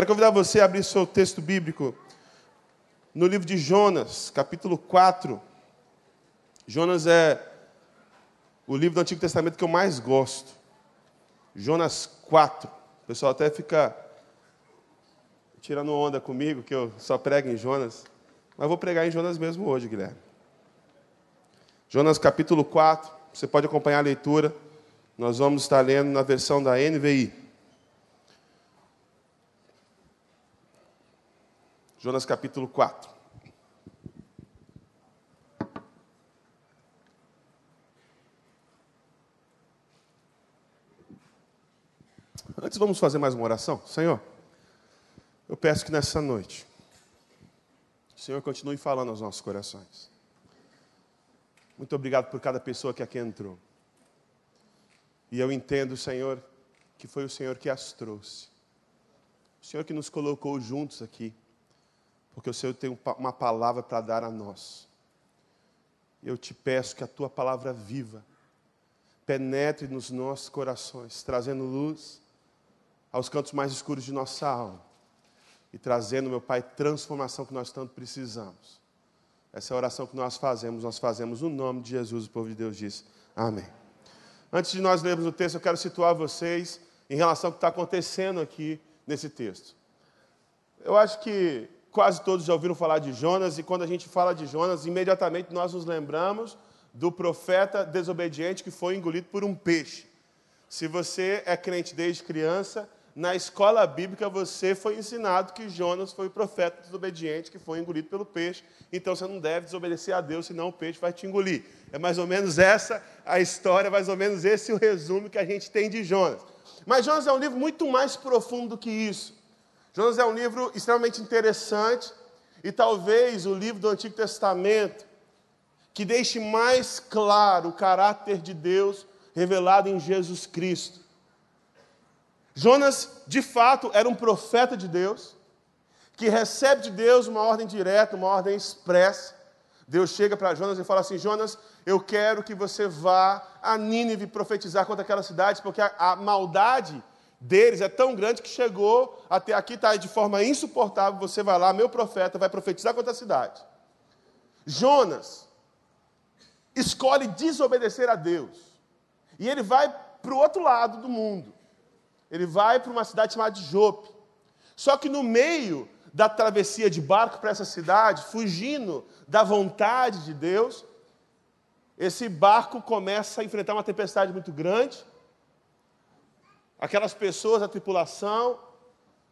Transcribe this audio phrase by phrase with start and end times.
[0.00, 1.94] Quero convidar você a abrir seu texto bíblico
[3.14, 5.38] no livro de Jonas, capítulo 4.
[6.66, 7.38] Jonas é
[8.66, 10.52] o livro do Antigo Testamento que eu mais gosto.
[11.54, 12.66] Jonas 4.
[12.66, 13.94] O pessoal até fica
[15.60, 18.06] tirando onda comigo, que eu só prego em Jonas.
[18.56, 20.16] Mas vou pregar em Jonas mesmo hoje, Guilherme.
[21.90, 23.12] Jonas capítulo 4.
[23.34, 24.50] Você pode acompanhar a leitura.
[25.18, 27.39] Nós vamos estar lendo na versão da NVI.
[32.02, 33.10] Jonas capítulo 4.
[42.62, 43.86] Antes vamos fazer mais uma oração.
[43.86, 44.18] Senhor,
[45.46, 46.66] eu peço que nessa noite,
[48.16, 50.10] o Senhor continue falando aos nossos corações.
[51.76, 53.58] Muito obrigado por cada pessoa que aqui entrou.
[55.30, 56.42] E eu entendo, Senhor,
[56.96, 58.48] que foi o Senhor que as trouxe.
[59.62, 61.34] O Senhor que nos colocou juntos aqui
[62.40, 64.88] porque o Senhor tem uma palavra para dar a nós.
[66.22, 68.24] Eu te peço que a tua palavra viva
[69.26, 72.22] penetre nos nossos corações, trazendo luz
[73.12, 74.80] aos cantos mais escuros de nossa alma
[75.70, 78.80] e trazendo, meu Pai, transformação que nós tanto precisamos.
[79.52, 82.48] Essa é a oração que nós fazemos, nós fazemos no nome de Jesus, o povo
[82.48, 83.04] de Deus diz
[83.36, 83.68] amém.
[84.50, 87.68] Antes de nós lermos o texto, eu quero situar vocês em relação ao que está
[87.68, 89.76] acontecendo aqui nesse texto.
[90.82, 94.32] Eu acho que Quase todos já ouviram falar de Jonas, e quando a gente fala
[94.32, 96.56] de Jonas, imediatamente nós nos lembramos
[96.94, 100.06] do profeta desobediente que foi engolido por um peixe.
[100.68, 106.28] Se você é crente desde criança, na escola bíblica você foi ensinado que Jonas foi
[106.28, 110.46] o profeta desobediente que foi engolido pelo peixe, então você não deve desobedecer a Deus,
[110.46, 111.64] senão o peixe vai te engolir.
[111.92, 115.44] É mais ou menos essa a história, mais ou menos esse o resumo que a
[115.44, 116.40] gente tem de Jonas.
[116.86, 119.39] Mas Jonas é um livro muito mais profundo do que isso.
[119.92, 122.12] Jonas é um livro extremamente interessante
[122.62, 125.04] e talvez o livro do Antigo Testamento
[125.92, 131.00] que deixe mais claro o caráter de Deus revelado em Jesus Cristo.
[132.54, 135.36] Jonas, de fato, era um profeta de Deus,
[136.16, 139.34] que recebe de Deus uma ordem direta, uma ordem expressa.
[139.88, 144.26] Deus chega para Jonas e fala assim: Jonas, eu quero que você vá a Nínive
[144.26, 147.02] profetizar contra aquela cidade, porque a, a maldade
[147.40, 151.18] deles é tão grande que chegou até aqui, está de forma insuportável.
[151.20, 153.62] Você vai lá, meu profeta, vai profetizar contra a cidade.
[154.66, 155.48] Jonas
[156.76, 158.58] escolhe desobedecer a Deus.
[159.38, 161.52] E ele vai para o outro lado do mundo.
[162.30, 164.10] Ele vai para uma cidade chamada de Jope.
[164.76, 170.34] Só que no meio da travessia de barco para essa cidade, fugindo da vontade de
[170.34, 170.84] Deus,
[171.96, 175.04] esse barco começa a enfrentar uma tempestade muito grande
[176.80, 178.58] aquelas pessoas, a tripulação,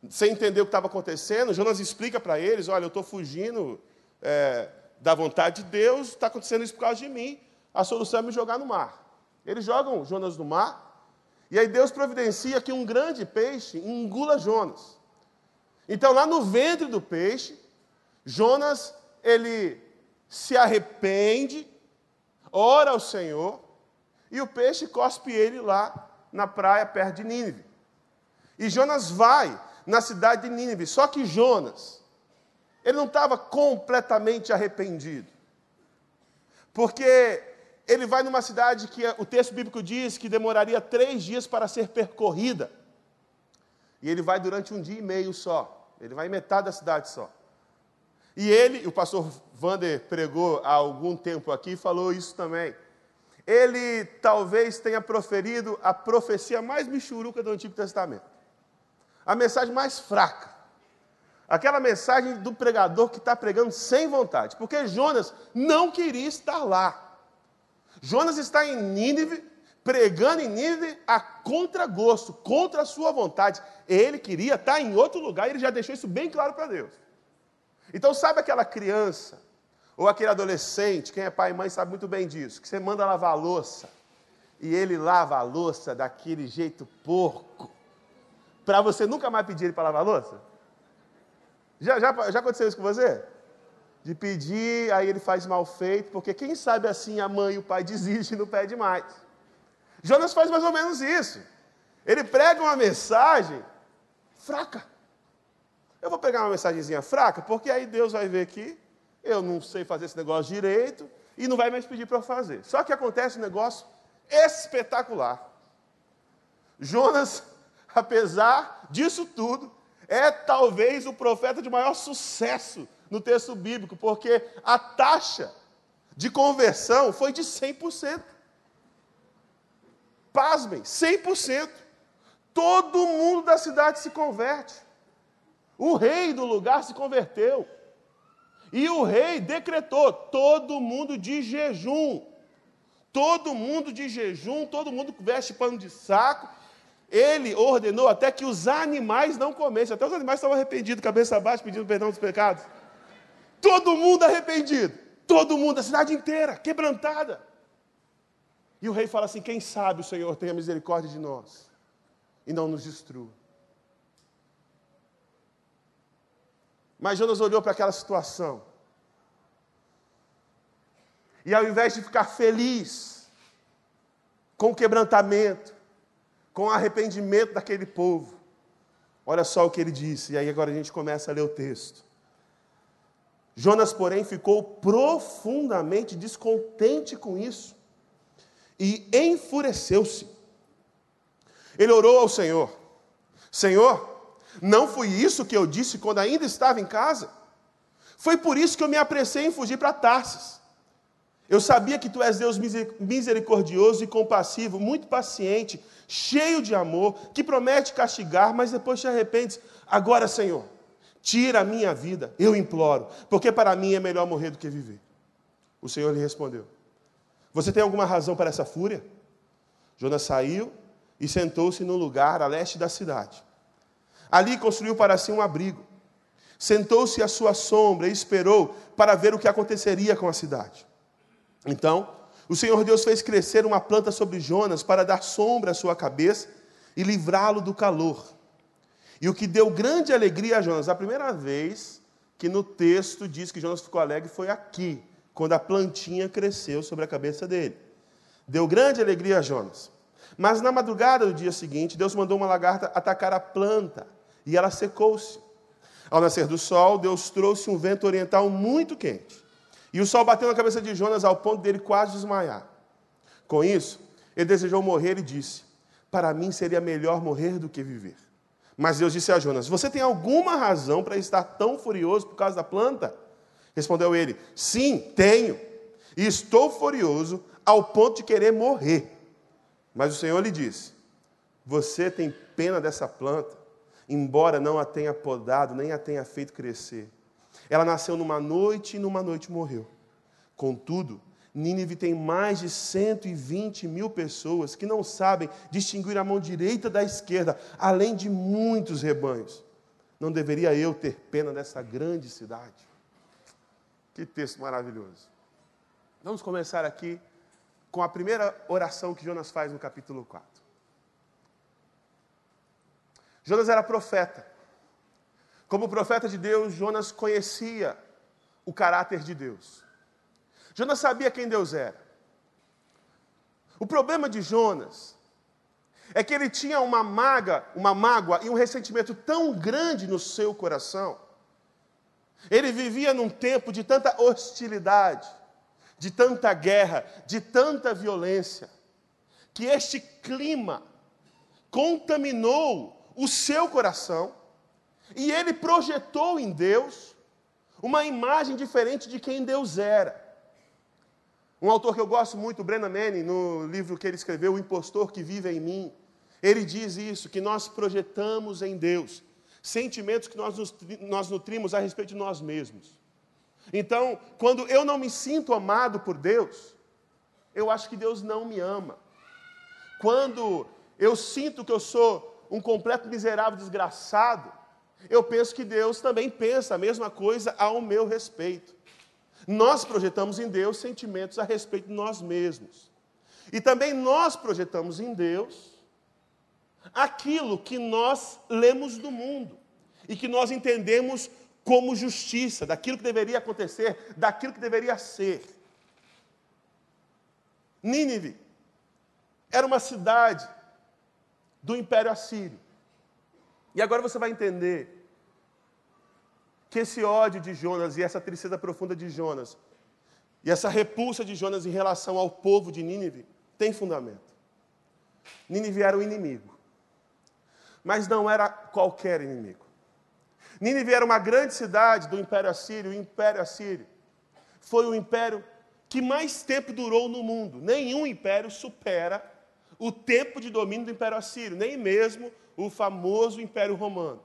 [0.08, 3.80] sem entender o que estava acontecendo, Jonas explica para eles: olha, eu estou fugindo
[4.20, 4.68] é,
[5.00, 7.40] da vontade de Deus, está acontecendo isso por causa de mim,
[7.72, 9.06] a solução é me jogar no mar.
[9.46, 11.08] Eles jogam Jonas no mar,
[11.50, 14.98] e aí Deus providencia que um grande peixe engula Jonas.
[15.88, 17.58] Então, lá no ventre do peixe,
[18.26, 19.82] Jonas, ele
[20.28, 21.66] se arrepende,
[22.52, 23.58] ora ao Senhor,
[24.30, 26.07] e o peixe cospe ele lá
[26.38, 27.64] na praia perto de Nínive.
[28.56, 30.86] E Jonas vai na cidade de Nínive.
[30.86, 32.00] Só que Jonas,
[32.84, 35.26] ele não estava completamente arrependido.
[36.72, 37.42] Porque
[37.88, 41.88] ele vai numa cidade que o texto bíblico diz que demoraria três dias para ser
[41.88, 42.70] percorrida.
[44.00, 45.90] E ele vai durante um dia e meio só.
[46.00, 47.28] Ele vai em metade da cidade só.
[48.36, 52.72] E ele, o pastor Vander pregou há algum tempo aqui, falou isso também
[53.48, 58.26] ele talvez tenha proferido a profecia mais michuruca do Antigo Testamento.
[59.24, 60.50] A mensagem mais fraca.
[61.48, 64.54] Aquela mensagem do pregador que está pregando sem vontade.
[64.56, 67.16] Porque Jonas não queria estar lá.
[68.02, 69.42] Jonas está em Nínive,
[69.82, 73.62] pregando em Nínive a contragosto, contra a sua vontade.
[73.88, 76.92] Ele queria estar em outro lugar e ele já deixou isso bem claro para Deus.
[77.94, 79.47] Então, sabe aquela criança
[79.98, 83.04] ou aquele adolescente, quem é pai e mãe sabe muito bem disso, que você manda
[83.04, 83.88] lavar a louça
[84.60, 87.68] e ele lava a louça daquele jeito porco,
[88.64, 90.40] para você nunca mais pedir ele para lavar a louça?
[91.80, 93.24] Já, já, já aconteceu isso com você?
[94.04, 97.62] De pedir, aí ele faz mal feito, porque quem sabe assim a mãe e o
[97.62, 99.04] pai desistem e não pede mais.
[100.00, 101.42] Jonas faz mais ou menos isso.
[102.06, 103.64] Ele prega uma mensagem
[104.36, 104.84] fraca.
[106.00, 108.78] Eu vou pegar uma mensagenzinha fraca, porque aí Deus vai ver que
[109.28, 112.64] eu não sei fazer esse negócio direito e não vai mais pedir para eu fazer.
[112.64, 113.86] Só que acontece um negócio
[114.28, 115.52] espetacular.
[116.80, 117.42] Jonas,
[117.94, 119.70] apesar disso tudo,
[120.08, 125.52] é talvez o profeta de maior sucesso no texto bíblico, porque a taxa
[126.16, 128.22] de conversão foi de 100%.
[130.32, 131.70] Pasmem, 100%.
[132.52, 134.74] Todo mundo da cidade se converte.
[135.76, 137.68] O rei do lugar se converteu.
[138.72, 142.22] E o rei decretou todo mundo de jejum.
[143.12, 146.48] Todo mundo de jejum, todo mundo veste pano de saco.
[147.10, 149.94] Ele ordenou até que os animais não comessem.
[149.94, 152.64] Até os animais estavam arrependidos, cabeça baixa, pedindo perdão dos pecados.
[153.60, 154.96] Todo mundo arrependido.
[155.26, 157.40] Todo mundo, a cidade inteira, quebrantada.
[158.80, 161.70] E o rei fala assim: quem sabe o Senhor tenha misericórdia de nós
[162.46, 163.37] e não nos destrua.
[166.98, 168.62] Mas Jonas olhou para aquela situação.
[171.44, 173.28] E ao invés de ficar feliz
[174.56, 175.74] com o quebrantamento,
[176.52, 178.34] com o arrependimento daquele povo,
[179.24, 180.32] olha só o que ele disse.
[180.32, 182.04] E aí agora a gente começa a ler o texto.
[183.54, 187.76] Jonas, porém, ficou profundamente descontente com isso
[188.78, 190.28] e enfureceu-se.
[191.78, 192.70] Ele orou ao Senhor:
[193.50, 194.17] Senhor,
[194.60, 197.30] não foi isso que eu disse quando ainda estava em casa?
[198.16, 200.58] Foi por isso que eu me apressei em fugir para Tarsis.
[201.48, 202.58] Eu sabia que tu és Deus
[203.00, 209.58] misericordioso e compassivo, muito paciente, cheio de amor, que promete castigar, mas depois te arrependes.
[209.86, 210.64] Agora, Senhor,
[211.22, 215.00] tira a minha vida, eu imploro, porque para mim é melhor morrer do que viver.
[215.80, 216.66] O Senhor lhe respondeu:
[217.54, 219.02] Você tem alguma razão para essa fúria?
[219.96, 220.70] Jonas saiu
[221.18, 223.42] e sentou-se no lugar a leste da cidade.
[224.30, 225.86] Ali construiu para si um abrigo.
[226.58, 230.86] Sentou-se à sua sombra e esperou para ver o que aconteceria com a cidade.
[231.64, 232.08] Então,
[232.48, 236.48] o Senhor Deus fez crescer uma planta sobre Jonas para dar sombra à sua cabeça
[236.96, 238.24] e livrá-lo do calor.
[239.20, 242.00] E o que deu grande alegria a Jonas, a primeira vez
[242.36, 245.02] que no texto diz que Jonas ficou alegre foi aqui,
[245.34, 247.76] quando a plantinha cresceu sobre a cabeça dele.
[248.46, 249.90] Deu grande alegria a Jonas.
[250.36, 254.06] Mas na madrugada do dia seguinte, Deus mandou uma lagarta atacar a planta
[254.48, 255.38] e ela secou-se.
[256.10, 259.44] Ao nascer do sol, Deus trouxe um vento oriental muito quente.
[259.92, 262.66] E o sol bateu na cabeça de Jonas ao ponto dele quase desmaiar.
[263.46, 264.00] Com isso,
[264.34, 265.64] ele desejou morrer e disse:
[266.10, 268.16] Para mim seria melhor morrer do que viver.
[268.74, 272.56] Mas Deus disse a Jonas: Você tem alguma razão para estar tão furioso por causa
[272.56, 273.14] da planta?
[273.76, 275.60] Respondeu ele: Sim, tenho.
[276.16, 279.12] E estou furioso ao ponto de querer morrer.
[279.94, 280.92] Mas o Senhor lhe disse:
[281.66, 283.58] Você tem pena dessa planta
[284.08, 287.08] embora não a tenha podado, nem a tenha feito crescer.
[287.68, 289.86] Ela nasceu numa noite e numa noite morreu.
[290.56, 291.20] Contudo,
[291.54, 297.02] Nínive tem mais de 120 mil pessoas que não sabem distinguir a mão direita da
[297.02, 299.64] esquerda, além de muitos rebanhos.
[300.20, 302.88] Não deveria eu ter pena dessa grande cidade?
[304.14, 305.28] Que texto maravilhoso.
[306.22, 307.20] Vamos começar aqui
[307.90, 310.57] com a primeira oração que Jonas faz no capítulo 4.
[313.48, 314.46] Jonas era profeta.
[315.66, 317.96] Como profeta de Deus, Jonas conhecia
[318.66, 319.82] o caráter de Deus.
[320.74, 321.98] Jonas sabia quem Deus era.
[323.78, 325.16] O problema de Jonas
[326.12, 330.54] é que ele tinha uma maga, uma mágoa e um ressentimento tão grande no seu
[330.54, 331.18] coração.
[332.50, 335.26] Ele vivia num tempo de tanta hostilidade,
[335.98, 338.68] de tanta guerra, de tanta violência,
[339.54, 340.82] que este clima
[341.70, 344.32] contaminou o seu coração
[345.16, 347.16] e ele projetou em Deus
[347.82, 350.24] uma imagem diferente de quem Deus era.
[351.60, 355.10] Um autor que eu gosto muito, Brennan Manning, no livro que ele escreveu, O Impostor
[355.10, 355.92] que Vive em Mim,
[356.40, 359.24] ele diz isso, que nós projetamos em Deus
[359.60, 362.96] sentimentos que nós, nos, nós nutrimos a respeito de nós mesmos.
[363.72, 366.74] Então, quando eu não me sinto amado por Deus,
[367.52, 368.96] eu acho que Deus não me ama.
[370.00, 370.64] Quando
[370.96, 374.52] eu sinto que eu sou um completo miserável desgraçado,
[375.08, 378.74] eu penso que Deus também pensa a mesma coisa ao meu respeito.
[379.46, 382.90] Nós projetamos em Deus sentimentos a respeito de nós mesmos.
[383.52, 385.72] E também nós projetamos em Deus
[386.92, 389.58] aquilo que nós lemos do mundo
[390.08, 391.30] e que nós entendemos
[391.64, 395.42] como justiça, daquilo que deveria acontecer, daquilo que deveria ser.
[397.82, 398.36] Nínive
[399.50, 400.48] era uma cidade
[401.62, 402.58] do Império Assírio.
[403.74, 405.06] E agora você vai entender
[406.70, 409.56] que esse ódio de Jonas e essa tristeza profunda de Jonas
[410.44, 414.28] e essa repulsa de Jonas em relação ao povo de Nínive tem fundamento.
[415.48, 416.58] Nínive era o inimigo,
[417.82, 419.66] mas não era qualquer inimigo.
[420.60, 422.90] Nínive era uma grande cidade do Império Assírio.
[422.90, 423.86] O Império Assírio
[424.60, 425.44] foi o império
[425.88, 427.58] que mais tempo durou no mundo.
[427.60, 429.22] Nenhum império supera
[429.78, 434.20] o tempo de domínio do Império Assírio, nem mesmo o famoso Império Romano.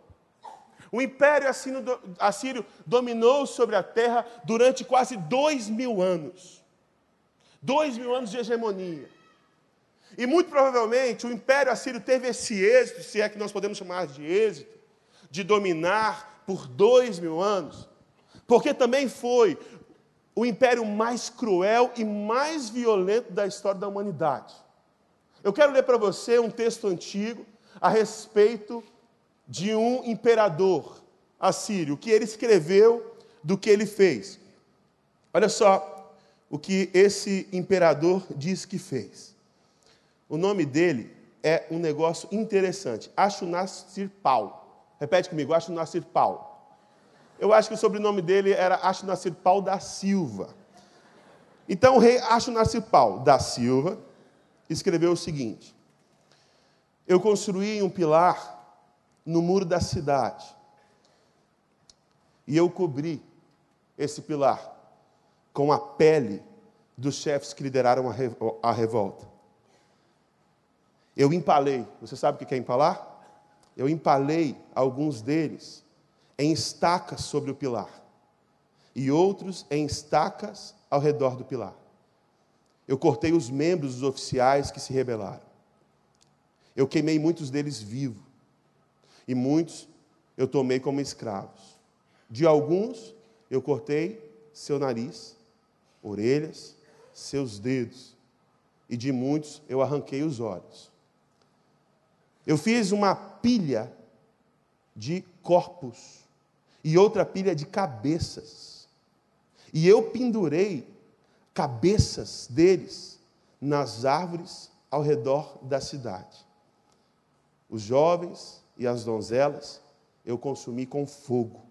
[0.91, 1.47] O Império
[2.19, 6.63] Assírio dominou sobre a terra durante quase dois mil anos.
[7.61, 9.09] Dois mil anos de hegemonia.
[10.17, 14.05] E muito provavelmente o Império Assírio teve esse êxito, se é que nós podemos chamar
[14.05, 14.77] de êxito,
[15.31, 17.89] de dominar por dois mil anos,
[18.45, 19.57] porque também foi
[20.35, 24.53] o império mais cruel e mais violento da história da humanidade.
[25.43, 27.45] Eu quero ler para você um texto antigo
[27.81, 28.81] a respeito
[29.45, 31.03] de um imperador
[31.37, 34.39] assírio, o que ele escreveu do que ele fez.
[35.33, 36.15] Olha só
[36.49, 39.35] o que esse imperador diz que fez.
[40.29, 41.11] O nome dele
[41.43, 44.93] é um negócio interessante, Ashurnasirpal.
[44.97, 46.77] Repete comigo, Ashurnasirpal.
[47.37, 50.55] Eu acho que o sobrenome dele era Ashurnasirpal da Silva.
[51.67, 53.97] Então o rei Ashurnasirpal da Silva
[54.69, 55.75] escreveu o seguinte:
[57.07, 58.81] Eu construí um pilar
[59.25, 60.45] no muro da cidade.
[62.45, 63.23] E eu cobri
[63.97, 64.71] esse pilar
[65.53, 66.41] com a pele
[66.97, 68.05] dos chefes que lideraram
[68.61, 69.27] a revolta.
[71.15, 73.07] Eu empalei, você sabe o que é empalar?
[73.77, 75.83] Eu empalei alguns deles
[76.37, 77.89] em estacas sobre o pilar
[78.95, 81.73] e outros em estacas ao redor do pilar.
[82.87, 85.41] Eu cortei os membros dos oficiais que se rebelaram.
[86.75, 88.23] Eu queimei muitos deles vivos
[89.27, 89.87] e muitos
[90.35, 91.79] eu tomei como escravos.
[92.29, 93.13] De alguns
[93.49, 95.35] eu cortei seu nariz,
[96.01, 96.75] orelhas,
[97.13, 98.15] seus dedos,
[98.89, 100.91] e de muitos eu arranquei os olhos.
[102.45, 103.91] Eu fiz uma pilha
[104.95, 106.19] de corpos
[106.83, 108.87] e outra pilha de cabeças.
[109.73, 110.87] E eu pendurei
[111.53, 113.19] cabeças deles
[113.59, 116.45] nas árvores ao redor da cidade.
[117.69, 119.81] Os jovens e as donzelas
[120.25, 121.61] eu consumi com fogo.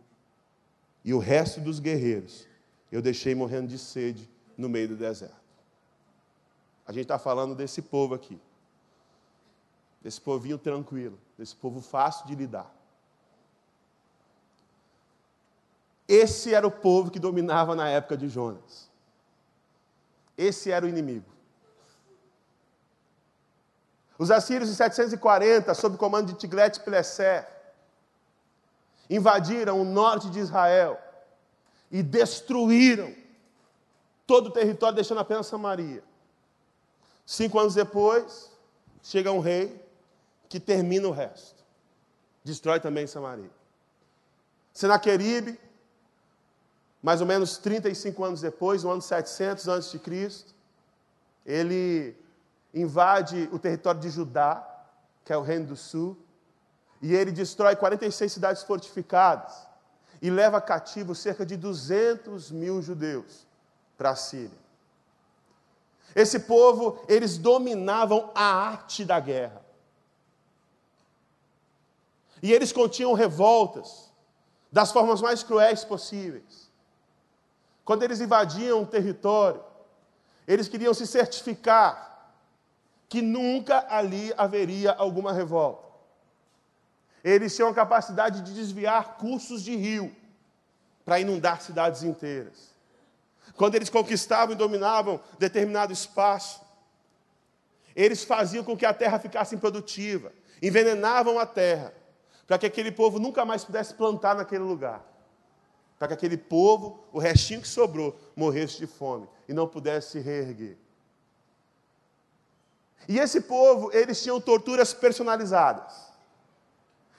[1.05, 2.47] E o resto dos guerreiros
[2.91, 5.41] eu deixei morrendo de sede no meio do deserto.
[6.87, 8.39] A gente está falando desse povo aqui.
[10.01, 12.75] Desse povinho tranquilo, desse povo fácil de lidar.
[16.09, 18.92] Esse era o povo que dominava na época de Jonas.
[20.37, 21.31] Esse era o inimigo.
[24.19, 27.49] Os assírios em 740, sob comando de Tiglat-Pileser,
[29.11, 30.99] invadiram o norte de Israel
[31.91, 33.15] e destruíram
[34.27, 36.03] todo o território, deixando apenas Samaria.
[37.27, 38.51] Cinco anos depois,
[39.03, 39.85] chega um rei
[40.49, 41.63] que termina o resto.
[42.45, 43.51] Destrói também Samaria.
[44.73, 45.59] Senaqueribe,
[47.03, 50.01] mais ou menos 35 anos depois, no ano 700 a.C.,
[51.45, 52.17] ele
[52.73, 54.65] invade o território de Judá,
[55.25, 56.17] que é o reino do sul,
[57.01, 59.67] e ele destrói 46 cidades fortificadas
[60.21, 63.45] e leva cativo cerca de 200 mil judeus
[63.99, 64.63] para a Síria.
[66.15, 69.63] Esse povo, eles dominavam a arte da guerra.
[72.41, 74.13] E eles continham revoltas
[74.71, 76.72] das formas mais cruéis possíveis.
[77.85, 79.63] Quando eles invadiam um território,
[80.47, 82.33] eles queriam se certificar
[83.09, 85.87] que nunca ali haveria alguma revolta.
[87.23, 90.15] Eles tinham a capacidade de desviar cursos de rio
[91.05, 92.73] para inundar cidades inteiras.
[93.55, 96.61] Quando eles conquistavam e dominavam determinado espaço,
[97.95, 101.93] eles faziam com que a terra ficasse improdutiva, envenenavam a terra,
[102.47, 105.05] para que aquele povo nunca mais pudesse plantar naquele lugar.
[106.03, 110.19] Para que aquele povo, o restinho que sobrou, morresse de fome e não pudesse se
[110.19, 110.77] reerguer.
[113.09, 115.95] E esse povo, eles tinham torturas personalizadas.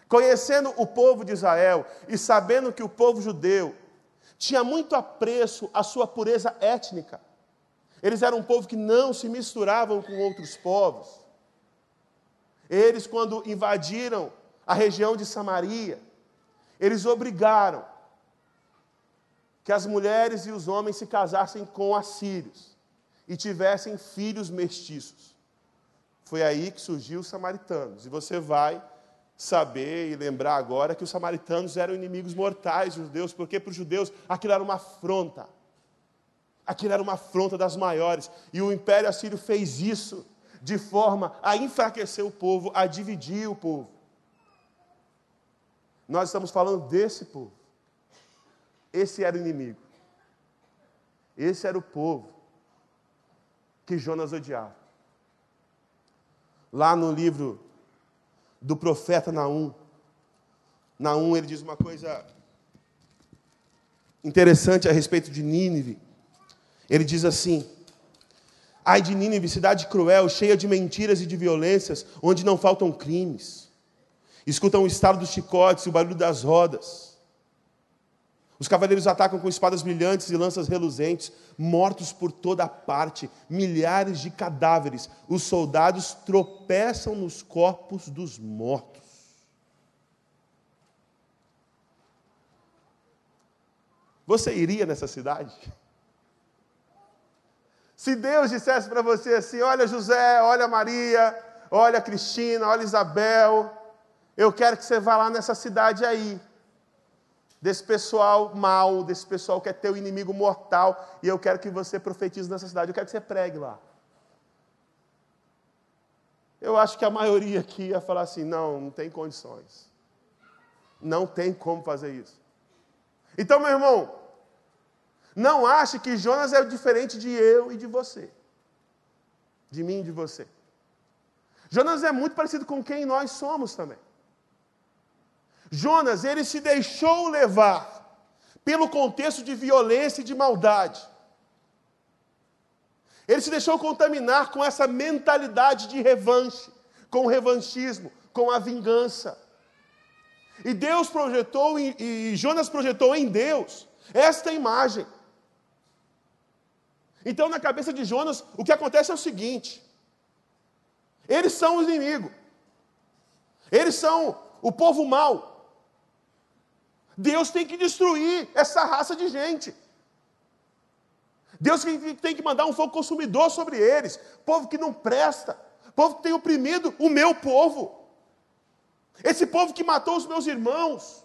[0.10, 3.74] Conhecendo o povo de Israel e sabendo que o povo judeu
[4.38, 7.22] tinha muito apreço à sua pureza étnica,
[8.02, 11.08] eles eram um povo que não se misturavam com outros povos.
[12.70, 14.30] Eles, quando invadiram
[14.68, 16.02] a região de Samaria,
[16.82, 17.93] eles obrigaram
[19.64, 22.76] que as mulheres e os homens se casassem com assírios
[23.28, 25.34] e tivessem filhos mestiços.
[26.26, 28.06] Foi aí que surgiu os samaritanos.
[28.06, 28.84] E você vai
[29.38, 33.76] saber e lembrar agora que os samaritanos eram inimigos mortais dos judeus, porque para os
[33.76, 35.48] judeus aquilo era uma afronta.
[36.66, 38.30] Aquilo era uma afronta das maiores.
[38.52, 40.26] E o Império Assírio fez isso
[40.62, 43.90] de forma a enfraquecer o povo, a dividir o povo.
[46.08, 47.52] Nós estamos falando desse povo.
[48.94, 49.80] Esse era o inimigo.
[51.36, 52.30] Esse era o povo
[53.86, 54.76] que Jonas odiava.
[56.72, 57.60] Lá no livro
[58.62, 59.74] do profeta Naum,
[60.98, 62.26] Naum ele diz uma coisa
[64.24, 65.98] interessante a respeito de Nínive.
[66.90, 67.68] Ele diz assim:
[68.86, 73.70] Ai de Nínive, cidade cruel, cheia de mentiras e de violências, onde não faltam crimes.
[74.46, 77.13] Escutam o estalo dos chicotes e o barulho das rodas.
[78.64, 84.32] Os cavaleiros atacam com espadas brilhantes e lanças reluzentes, mortos por toda parte, milhares de
[84.32, 85.10] cadáveres.
[85.28, 89.04] Os soldados tropeçam nos corpos dos mortos.
[94.26, 95.54] Você iria nessa cidade?
[97.98, 101.38] Se Deus dissesse para você assim: olha José, olha Maria,
[101.70, 103.70] olha Cristina, olha Isabel,
[104.38, 106.40] eu quero que você vá lá nessa cidade aí,
[107.64, 111.98] desse pessoal mau, desse pessoal que é teu inimigo mortal, e eu quero que você
[111.98, 113.80] profetize nessa cidade, eu quero que você pregue lá.
[116.60, 119.90] Eu acho que a maioria aqui ia falar assim: não, não tem condições.
[121.00, 122.38] Não tem como fazer isso.
[123.38, 124.14] Então, meu irmão,
[125.34, 128.30] não ache que Jonas é diferente de eu e de você.
[129.72, 130.46] De mim e de você.
[131.70, 134.03] Jonas é muito parecido com quem nós somos também.
[135.74, 137.82] Jonas, ele se deixou levar
[138.64, 141.02] pelo contexto de violência e de maldade.
[143.28, 146.72] Ele se deixou contaminar com essa mentalidade de revanche,
[147.10, 149.36] com o revanchismo, com a vingança.
[150.64, 155.08] E Deus projetou, e Jonas projetou em Deus esta imagem.
[157.26, 159.82] Então, na cabeça de Jonas, o que acontece é o seguinte:
[161.28, 162.32] eles são os inimigos,
[163.72, 165.53] eles são o povo mau.
[167.18, 169.74] Deus tem que destruir essa raça de gente.
[171.60, 171.84] Deus
[172.22, 175.58] tem que mandar um fogo consumidor sobre eles, povo que não presta,
[175.96, 178.04] povo que tem oprimido o meu povo.
[179.24, 181.24] Esse povo que matou os meus irmãos,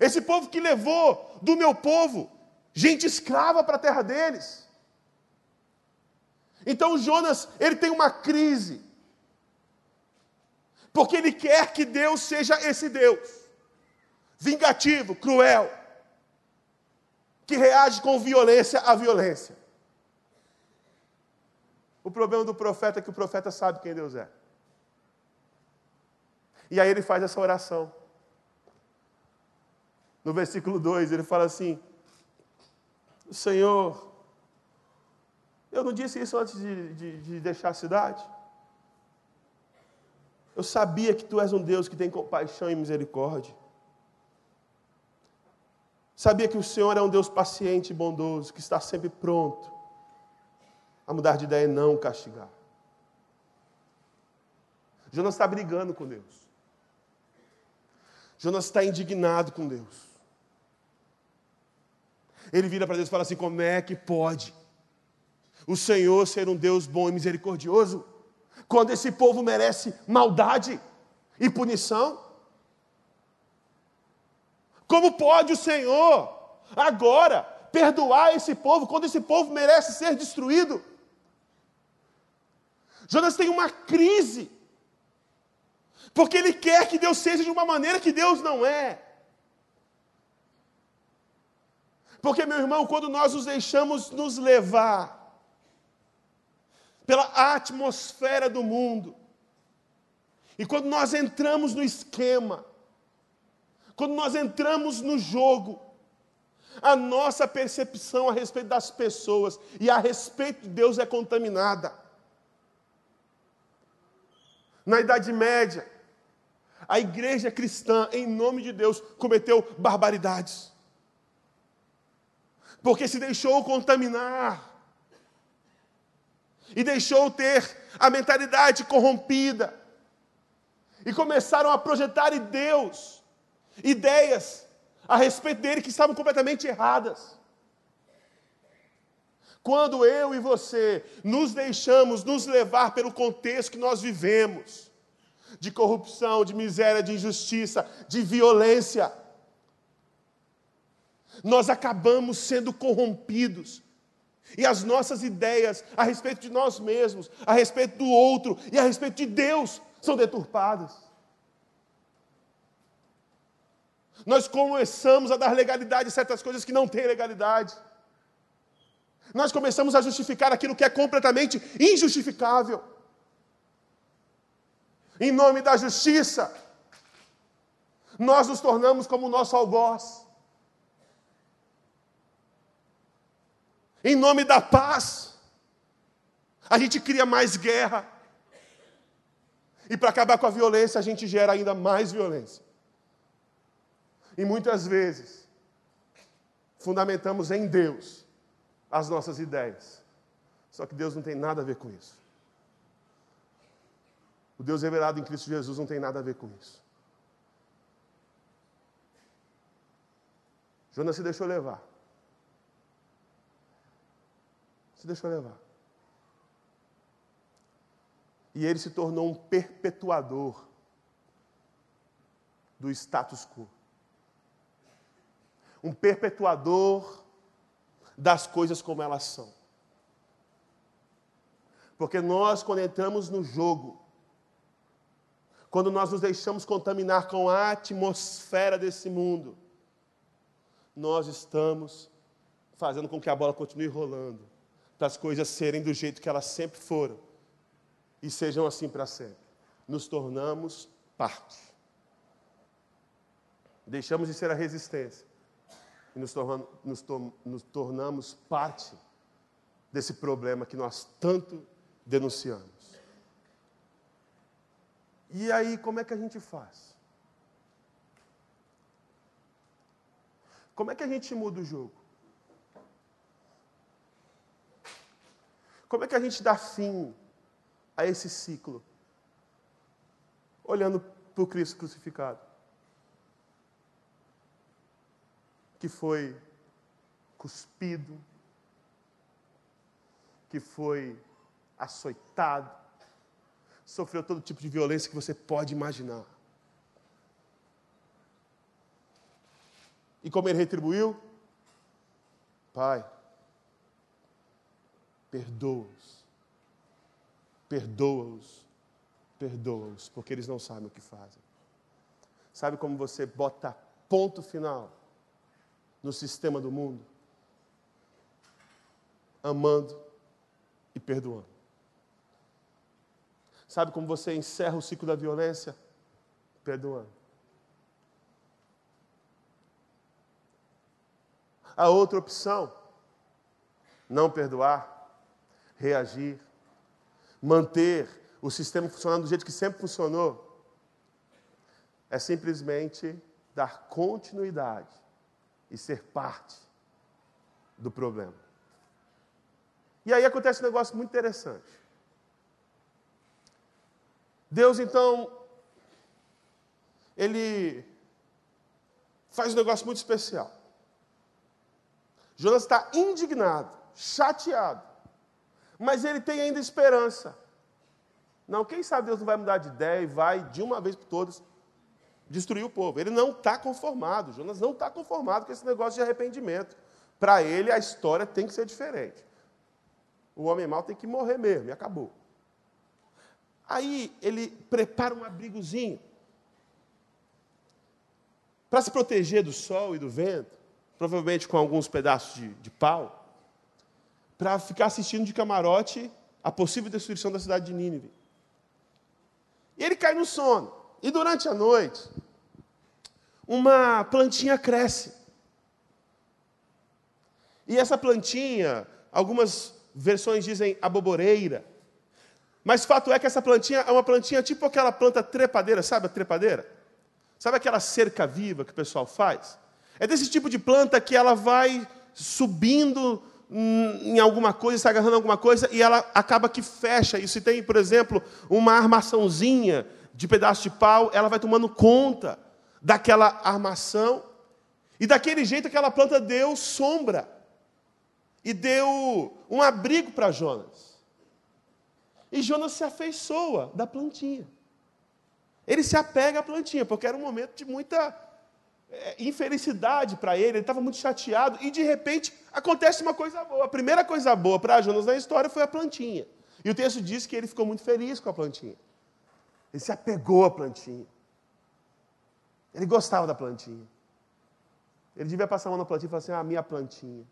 [0.00, 2.30] esse povo que levou do meu povo
[2.72, 4.66] gente escrava para a terra deles.
[6.64, 8.80] Então Jonas, ele tem uma crise,
[10.92, 13.41] porque ele quer que Deus seja esse Deus,
[14.42, 15.70] vingativo, cruel,
[17.46, 19.56] que reage com violência à violência.
[22.02, 24.28] O problema do profeta é que o profeta sabe quem Deus é.
[26.68, 27.92] E aí ele faz essa oração.
[30.24, 31.80] No versículo 2, ele fala assim:
[33.30, 34.12] Senhor,
[35.70, 38.24] eu não disse isso antes de, de, de deixar a cidade?
[40.56, 43.61] Eu sabia que tu és um Deus que tem compaixão e misericórdia.
[46.14, 49.70] Sabia que o Senhor é um Deus paciente e bondoso, que está sempre pronto
[51.06, 52.48] a mudar de ideia e não castigar.
[55.10, 56.42] Jonas está brigando com Deus.
[58.38, 60.12] Jonas está indignado com Deus.
[62.52, 64.54] Ele vira para Deus e fala assim: como é que pode
[65.66, 68.04] o Senhor ser um Deus bom e misericordioso
[68.68, 70.80] quando esse povo merece maldade
[71.38, 72.21] e punição?
[74.92, 76.38] Como pode o Senhor
[76.76, 80.84] agora perdoar esse povo quando esse povo merece ser destruído?
[83.08, 84.50] Jonas tem uma crise
[86.12, 89.00] porque ele quer que Deus seja de uma maneira que Deus não é.
[92.20, 95.40] Porque, meu irmão, quando nós nos deixamos nos levar
[97.06, 99.16] pela atmosfera do mundo,
[100.58, 102.70] e quando nós entramos no esquema,
[103.96, 105.80] quando nós entramos no jogo,
[106.80, 111.92] a nossa percepção a respeito das pessoas e a respeito de Deus é contaminada.
[114.84, 115.86] Na Idade Média,
[116.88, 120.72] a igreja cristã, em nome de Deus, cometeu barbaridades.
[122.82, 124.70] Porque se deixou contaminar.
[126.74, 129.72] E deixou ter a mentalidade corrompida.
[131.04, 133.21] E começaram a projetar em Deus
[133.82, 134.66] ideias
[135.06, 137.36] a respeito dele que estavam completamente erradas.
[139.62, 144.90] Quando eu e você nos deixamos nos levar pelo contexto que nós vivemos,
[145.58, 149.12] de corrupção, de miséria, de injustiça, de violência.
[151.42, 153.82] Nós acabamos sendo corrompidos.
[154.56, 158.82] E as nossas ideias a respeito de nós mesmos, a respeito do outro e a
[158.82, 160.92] respeito de Deus são deturpadas.
[164.24, 167.74] Nós começamos a dar legalidade a certas coisas que não têm legalidade.
[169.34, 172.82] Nós começamos a justificar aquilo que é completamente injustificável.
[175.18, 176.52] Em nome da justiça,
[178.18, 180.26] nós nos tornamos como o nosso algoz.
[184.04, 185.34] Em nome da paz,
[186.68, 188.06] a gente cria mais guerra.
[189.88, 192.62] E para acabar com a violência, a gente gera ainda mais violência.
[194.36, 195.48] E muitas vezes,
[196.78, 198.24] fundamentamos em Deus
[198.90, 200.02] as nossas ideias.
[200.70, 202.20] Só que Deus não tem nada a ver com isso.
[204.58, 206.82] O Deus revelado em Cristo Jesus não tem nada a ver com isso.
[210.92, 211.82] Jonas se deixou levar.
[214.96, 215.58] Se deixou levar.
[218.54, 220.66] E ele se tornou um perpetuador
[222.78, 223.68] do status quo.
[225.82, 227.22] Um perpetuador
[228.16, 229.52] das coisas como elas são.
[231.98, 234.00] Porque nós, quando entramos no jogo,
[235.70, 239.56] quando nós nos deixamos contaminar com a atmosfera desse mundo,
[240.94, 242.10] nós estamos
[242.76, 244.40] fazendo com que a bola continue rolando,
[244.98, 247.18] para as coisas serem do jeito que elas sempre foram
[248.22, 249.36] e sejam assim para sempre.
[249.88, 251.58] Nos tornamos parte.
[253.86, 255.31] Deixamos de ser a resistência
[256.14, 258.96] e nos, tornamos, nos, to, nos tornamos parte
[259.90, 261.66] desse problema que nós tanto
[262.04, 262.70] denunciamos.
[265.30, 266.94] E aí, como é que a gente faz?
[270.74, 271.92] Como é que a gente muda o jogo?
[275.88, 277.14] Como é que a gente dá fim
[277.96, 278.82] a esse ciclo?
[280.64, 281.00] Olhando
[281.34, 282.51] para o Cristo crucificado.
[285.82, 286.40] Que foi
[287.36, 288.16] cuspido,
[290.48, 291.20] que foi
[291.76, 292.70] açoitado,
[293.84, 296.24] sofreu todo tipo de violência que você pode imaginar.
[300.22, 301.20] E como ele retribuiu?
[302.72, 303.04] Pai,
[305.32, 306.24] perdoa-os,
[307.68, 308.64] perdoa-os,
[309.36, 311.42] perdoa-os, porque eles não sabem o que fazem.
[312.52, 313.76] Sabe como você bota
[314.08, 315.01] ponto final
[316.02, 317.04] no sistema do mundo?
[319.42, 319.98] Amando
[320.94, 321.46] e perdoando.
[323.68, 325.76] Sabe como você encerra o ciclo da violência?
[326.62, 327.08] Perdoando.
[331.76, 332.72] A outra opção,
[334.08, 335.10] não perdoar,
[335.76, 336.38] reagir,
[337.40, 338.08] manter
[338.42, 340.62] o sistema funcionando do jeito que sempre funcionou,
[342.10, 343.18] é simplesmente
[343.54, 345.01] dar continuidade
[345.72, 346.56] e ser parte
[347.78, 348.34] do problema.
[350.04, 351.80] E aí acontece um negócio muito interessante.
[354.50, 355.32] Deus, então,
[357.16, 357.84] ele
[359.30, 360.52] faz um negócio muito especial.
[362.36, 364.86] Jonas está indignado, chateado,
[365.78, 367.36] mas ele tem ainda esperança.
[368.46, 371.06] Não, quem sabe Deus não vai mudar de ideia e vai, de uma vez por
[371.06, 371.42] todas,
[372.32, 372.98] destruir o povo.
[372.98, 376.76] Ele não está conformado, Jonas não está conformado com esse negócio de arrependimento.
[377.20, 379.22] Para ele, a história tem que ser diferente.
[380.34, 382.12] O homem mau tem que morrer mesmo, e acabou.
[383.68, 386.00] Aí ele prepara um abrigozinho
[388.68, 390.62] para se proteger do sol e do vento
[391.02, 393.26] provavelmente com alguns pedaços de, de pau,
[394.38, 396.08] para ficar assistindo de camarote
[396.44, 398.08] a possível destruição da cidade de Nínive.
[399.76, 400.72] E ele cai no sono.
[401.02, 402.08] E durante a noite,
[403.46, 405.12] uma plantinha cresce.
[407.66, 411.64] E essa plantinha, algumas versões dizem aboboreira.
[412.64, 416.08] Mas fato é que essa plantinha é uma plantinha tipo aquela planta trepadeira, sabe a
[416.08, 416.66] trepadeira?
[417.38, 419.58] Sabe aquela cerca viva que o pessoal faz?
[419.98, 425.16] É desse tipo de planta que ela vai subindo em alguma coisa, se agarrando em
[425.16, 427.18] alguma coisa, e ela acaba que fecha.
[427.18, 432.38] E se tem, por exemplo, uma armaçãozinha de pedaço de pau, ela vai tomando conta
[432.80, 434.22] daquela armação.
[434.98, 437.28] E daquele jeito aquela planta deu sombra.
[438.44, 440.98] E deu um abrigo para Jonas.
[442.30, 444.46] E Jonas se afeiçoa da plantinha.
[445.66, 448.16] Ele se apega à plantinha, porque era um momento de muita
[448.90, 453.64] é, infelicidade para ele, ele estava muito chateado, e de repente acontece uma coisa boa.
[453.64, 456.26] A primeira coisa boa para Jonas na história foi a plantinha.
[456.64, 458.76] E o texto diz que ele ficou muito feliz com a plantinha.
[459.72, 461.06] Ele se apegou à plantinha.
[462.74, 463.86] Ele gostava da plantinha.
[465.16, 467.24] Ele devia passar a mão na plantinha e falar assim: Ah, minha plantinha.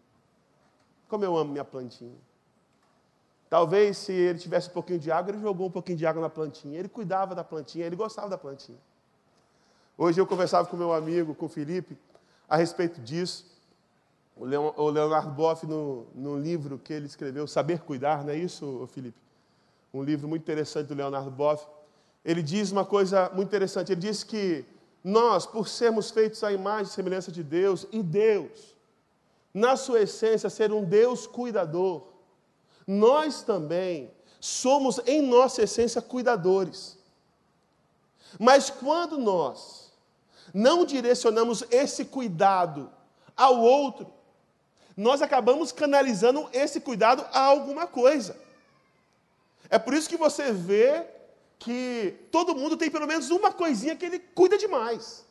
[1.09, 2.17] Como eu amo minha plantinha.
[3.49, 6.31] Talvez se ele tivesse um pouquinho de água, ele jogou um pouquinho de água na
[6.31, 6.79] plantinha.
[6.79, 8.79] Ele cuidava da plantinha, ele gostava da plantinha.
[9.99, 11.99] Hoje eu conversava com meu amigo, com o Felipe,
[12.49, 13.51] a respeito disso.
[14.37, 14.45] O
[14.89, 19.19] Leonardo Boff, no, no livro que ele escreveu, Saber Cuidar, não é isso, Felipe?
[19.93, 21.67] Um livro muito interessante do Leonardo Boff.
[22.25, 23.93] Ele diz uma coisa muito interessante.
[23.93, 24.65] Ele diz que
[25.03, 28.77] nós, por sermos feitos à imagem e semelhança de Deus, e Deus,
[29.53, 32.07] na sua essência, ser um Deus cuidador,
[32.87, 36.99] nós também somos, em nossa essência, cuidadores.
[38.39, 39.93] Mas quando nós
[40.53, 42.91] não direcionamos esse cuidado
[43.37, 44.07] ao outro,
[44.97, 48.37] nós acabamos canalizando esse cuidado a alguma coisa.
[49.69, 51.07] É por isso que você vê
[51.61, 55.27] que todo mundo tem pelo menos uma coisinha que ele cuida demais.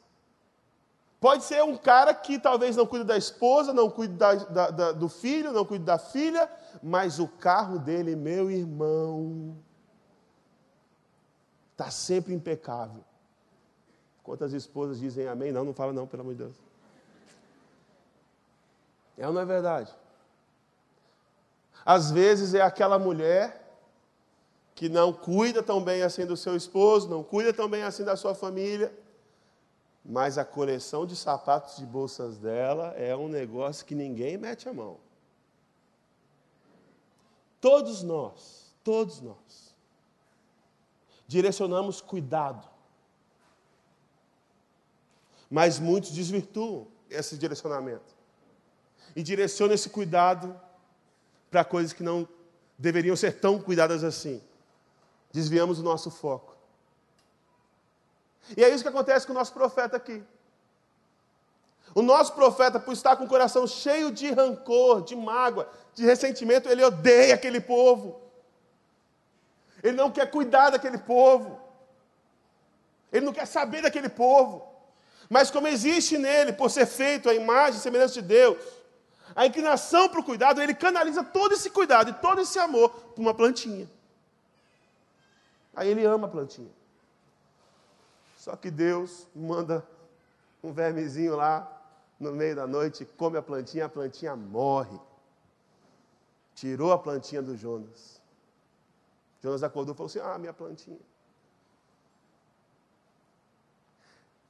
[1.19, 4.91] Pode ser um cara que talvez não cuide da esposa, não cuide da, da, da,
[4.91, 6.49] do filho, não cuide da filha,
[6.81, 9.57] mas o carro dele, meu irmão,
[11.71, 13.03] está sempre impecável.
[14.21, 15.51] Quantas esposas dizem amém?
[15.51, 16.55] Não, não fala não, pelo amor de Deus.
[19.17, 19.93] É ou não é verdade?
[21.83, 23.68] Às vezes é aquela mulher
[24.79, 28.15] que não cuida tão bem assim do seu esposo, não cuida tão bem assim da
[28.15, 28.97] sua família,
[30.05, 34.73] mas a coleção de sapatos de bolsas dela é um negócio que ninguém mete a
[34.73, 34.97] mão.
[37.59, 39.75] Todos nós, todos nós,
[41.27, 42.65] direcionamos cuidado.
[45.51, 48.15] Mas muitos desvirtuam esse direcionamento.
[49.13, 50.57] E direcionam esse cuidado
[51.51, 52.25] para coisas que não
[52.77, 54.41] deveriam ser tão cuidadas assim.
[55.31, 56.55] Desviamos o nosso foco.
[58.57, 60.23] E é isso que acontece com o nosso profeta aqui.
[61.93, 66.69] O nosso profeta, por estar com o coração cheio de rancor, de mágoa, de ressentimento,
[66.69, 68.19] ele odeia aquele povo.
[69.83, 71.59] Ele não quer cuidar daquele povo.
[73.11, 74.67] Ele não quer saber daquele povo.
[75.29, 78.57] Mas como existe nele, por ser feito a imagem e semelhança de Deus,
[79.35, 83.21] a inclinação para o cuidado, ele canaliza todo esse cuidado e todo esse amor para
[83.21, 83.87] uma plantinha.
[85.75, 86.71] Aí ele ama a plantinha.
[88.35, 89.85] Só que Deus manda
[90.63, 91.79] um vermezinho lá
[92.19, 94.99] no meio da noite, come a plantinha, a plantinha morre.
[96.55, 98.21] Tirou a plantinha do Jonas.
[99.41, 100.99] Jonas acordou e falou assim: Ah, minha plantinha.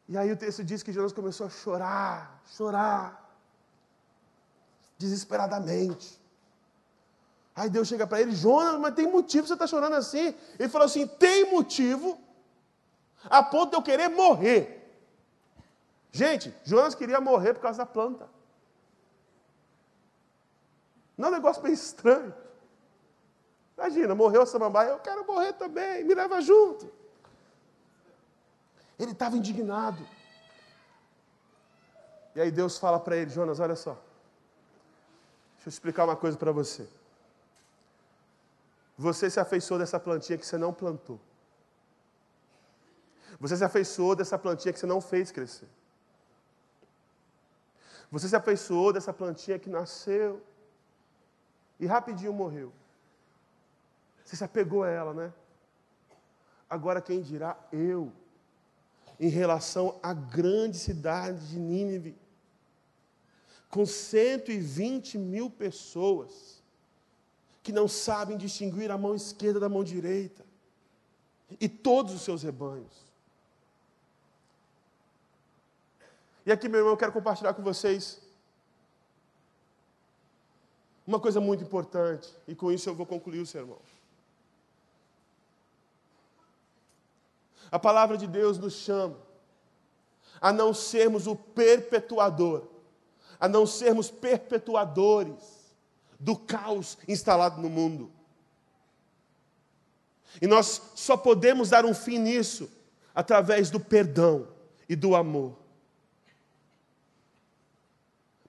[0.07, 3.37] E aí o texto diz que Jonas começou a chorar, chorar,
[4.97, 6.18] desesperadamente.
[7.55, 10.33] Aí Deus chega para ele, Jonas, mas tem motivo você está chorando assim?
[10.57, 12.19] Ele falou assim: tem motivo,
[13.25, 14.75] a ponto de eu querer morrer.
[16.11, 18.29] Gente, Jonas queria morrer por causa da planta.
[21.17, 22.33] Não é um negócio bem estranho.
[23.77, 26.91] Imagina, morreu a samambaia, eu quero morrer também, me leva junto.
[28.97, 30.05] Ele estava indignado.
[32.35, 33.93] E aí Deus fala para ele, Jonas, olha só.
[35.55, 36.87] Deixa eu explicar uma coisa para você.
[38.99, 41.21] Você se afeiçoou dessa plantinha que você não plantou.
[43.39, 45.69] Você se afeiçoou dessa plantinha que você não fez crescer.
[48.11, 50.43] Você se afeiçoou dessa plantinha que nasceu
[51.79, 52.73] e rapidinho morreu.
[54.25, 55.33] Você se apegou a ela, né?
[56.69, 58.11] Agora quem dirá eu,
[59.17, 62.17] em relação à grande cidade de Nínive,
[63.69, 66.58] com 120 mil pessoas,
[67.61, 70.45] que não sabem distinguir a mão esquerda da mão direita,
[71.59, 73.09] e todos os seus rebanhos.
[76.45, 78.21] E aqui, meu irmão, eu quero compartilhar com vocês
[81.05, 83.79] uma coisa muito importante, e com isso eu vou concluir o sermão.
[87.71, 89.17] A palavra de Deus nos chama
[90.41, 92.67] a não sermos o perpetuador,
[93.39, 95.58] a não sermos perpetuadores
[96.19, 98.11] do caos instalado no mundo.
[100.41, 102.69] E nós só podemos dar um fim nisso
[103.15, 104.47] através do perdão
[104.87, 105.57] e do amor.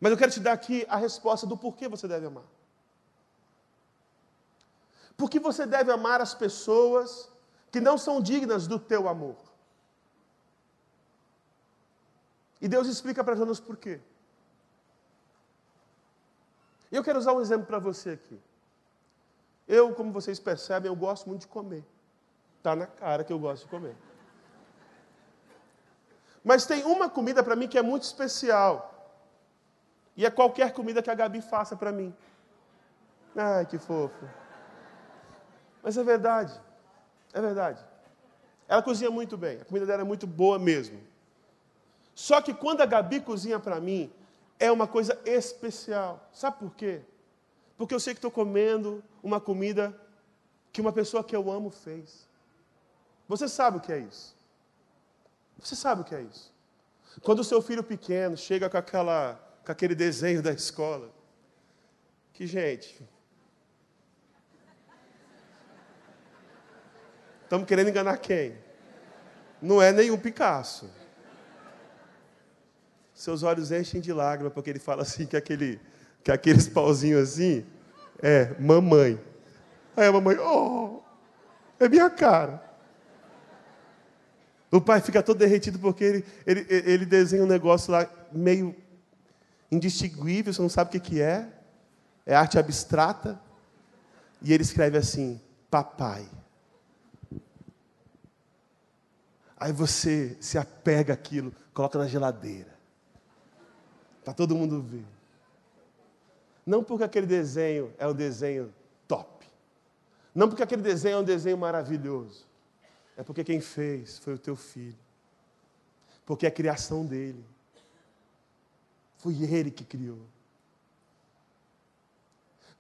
[0.00, 2.44] Mas eu quero te dar aqui a resposta do porquê você deve amar.
[5.16, 7.28] Porque você deve amar as pessoas
[7.70, 9.37] que não são dignas do teu amor.
[12.61, 14.00] E Deus explica para Jonas por quê.
[16.90, 18.40] E eu quero usar um exemplo para você aqui.
[19.66, 21.85] Eu, como vocês percebem, eu gosto muito de comer.
[22.59, 23.96] Está na cara que eu gosto de comer.
[26.42, 29.12] Mas tem uma comida para mim que é muito especial.
[30.16, 32.14] E é qualquer comida que a Gabi faça para mim.
[33.37, 34.29] Ai, que fofo.
[35.83, 36.61] Mas é verdade.
[37.33, 37.85] É verdade.
[38.66, 39.61] Ela cozinha muito bem.
[39.61, 41.00] A comida dela é muito boa mesmo.
[42.14, 44.12] Só que quando a Gabi cozinha para mim,
[44.60, 46.28] é uma coisa especial.
[46.32, 47.00] Sabe por quê?
[47.78, 49.98] Porque eu sei que estou comendo uma comida
[50.70, 52.28] que uma pessoa que eu amo fez.
[53.26, 54.36] Você sabe o que é isso?
[55.58, 56.52] Você sabe o que é isso?
[57.22, 61.10] Quando o seu filho pequeno chega com, aquela, com aquele desenho da escola,
[62.34, 63.02] que, gente,
[67.42, 68.56] estamos querendo enganar quem?
[69.60, 70.99] Não é nenhum Picasso.
[73.20, 75.78] Seus olhos enchem de lágrimas, porque ele fala assim, que, aquele,
[76.24, 77.66] que aqueles pauzinhos assim,
[78.18, 79.20] é mamãe.
[79.94, 81.02] Aí a mamãe, oh,
[81.78, 82.64] é minha cara.
[84.72, 88.74] O pai fica todo derretido porque ele, ele, ele desenha um negócio lá meio
[89.70, 91.46] indistinguível, você não sabe o que, que é.
[92.24, 93.38] É arte abstrata.
[94.40, 95.38] E ele escreve assim:
[95.70, 96.26] Papai.
[99.59, 102.79] Aí você se apega àquilo, coloca na geladeira.
[104.24, 105.04] Para todo mundo ver.
[106.66, 108.72] Não porque aquele desenho é um desenho
[109.09, 109.46] top.
[110.35, 112.46] Não porque aquele desenho é um desenho maravilhoso.
[113.16, 114.98] É porque quem fez foi o teu filho.
[116.24, 117.44] Porque é criação dele.
[119.18, 120.20] Foi ele que criou.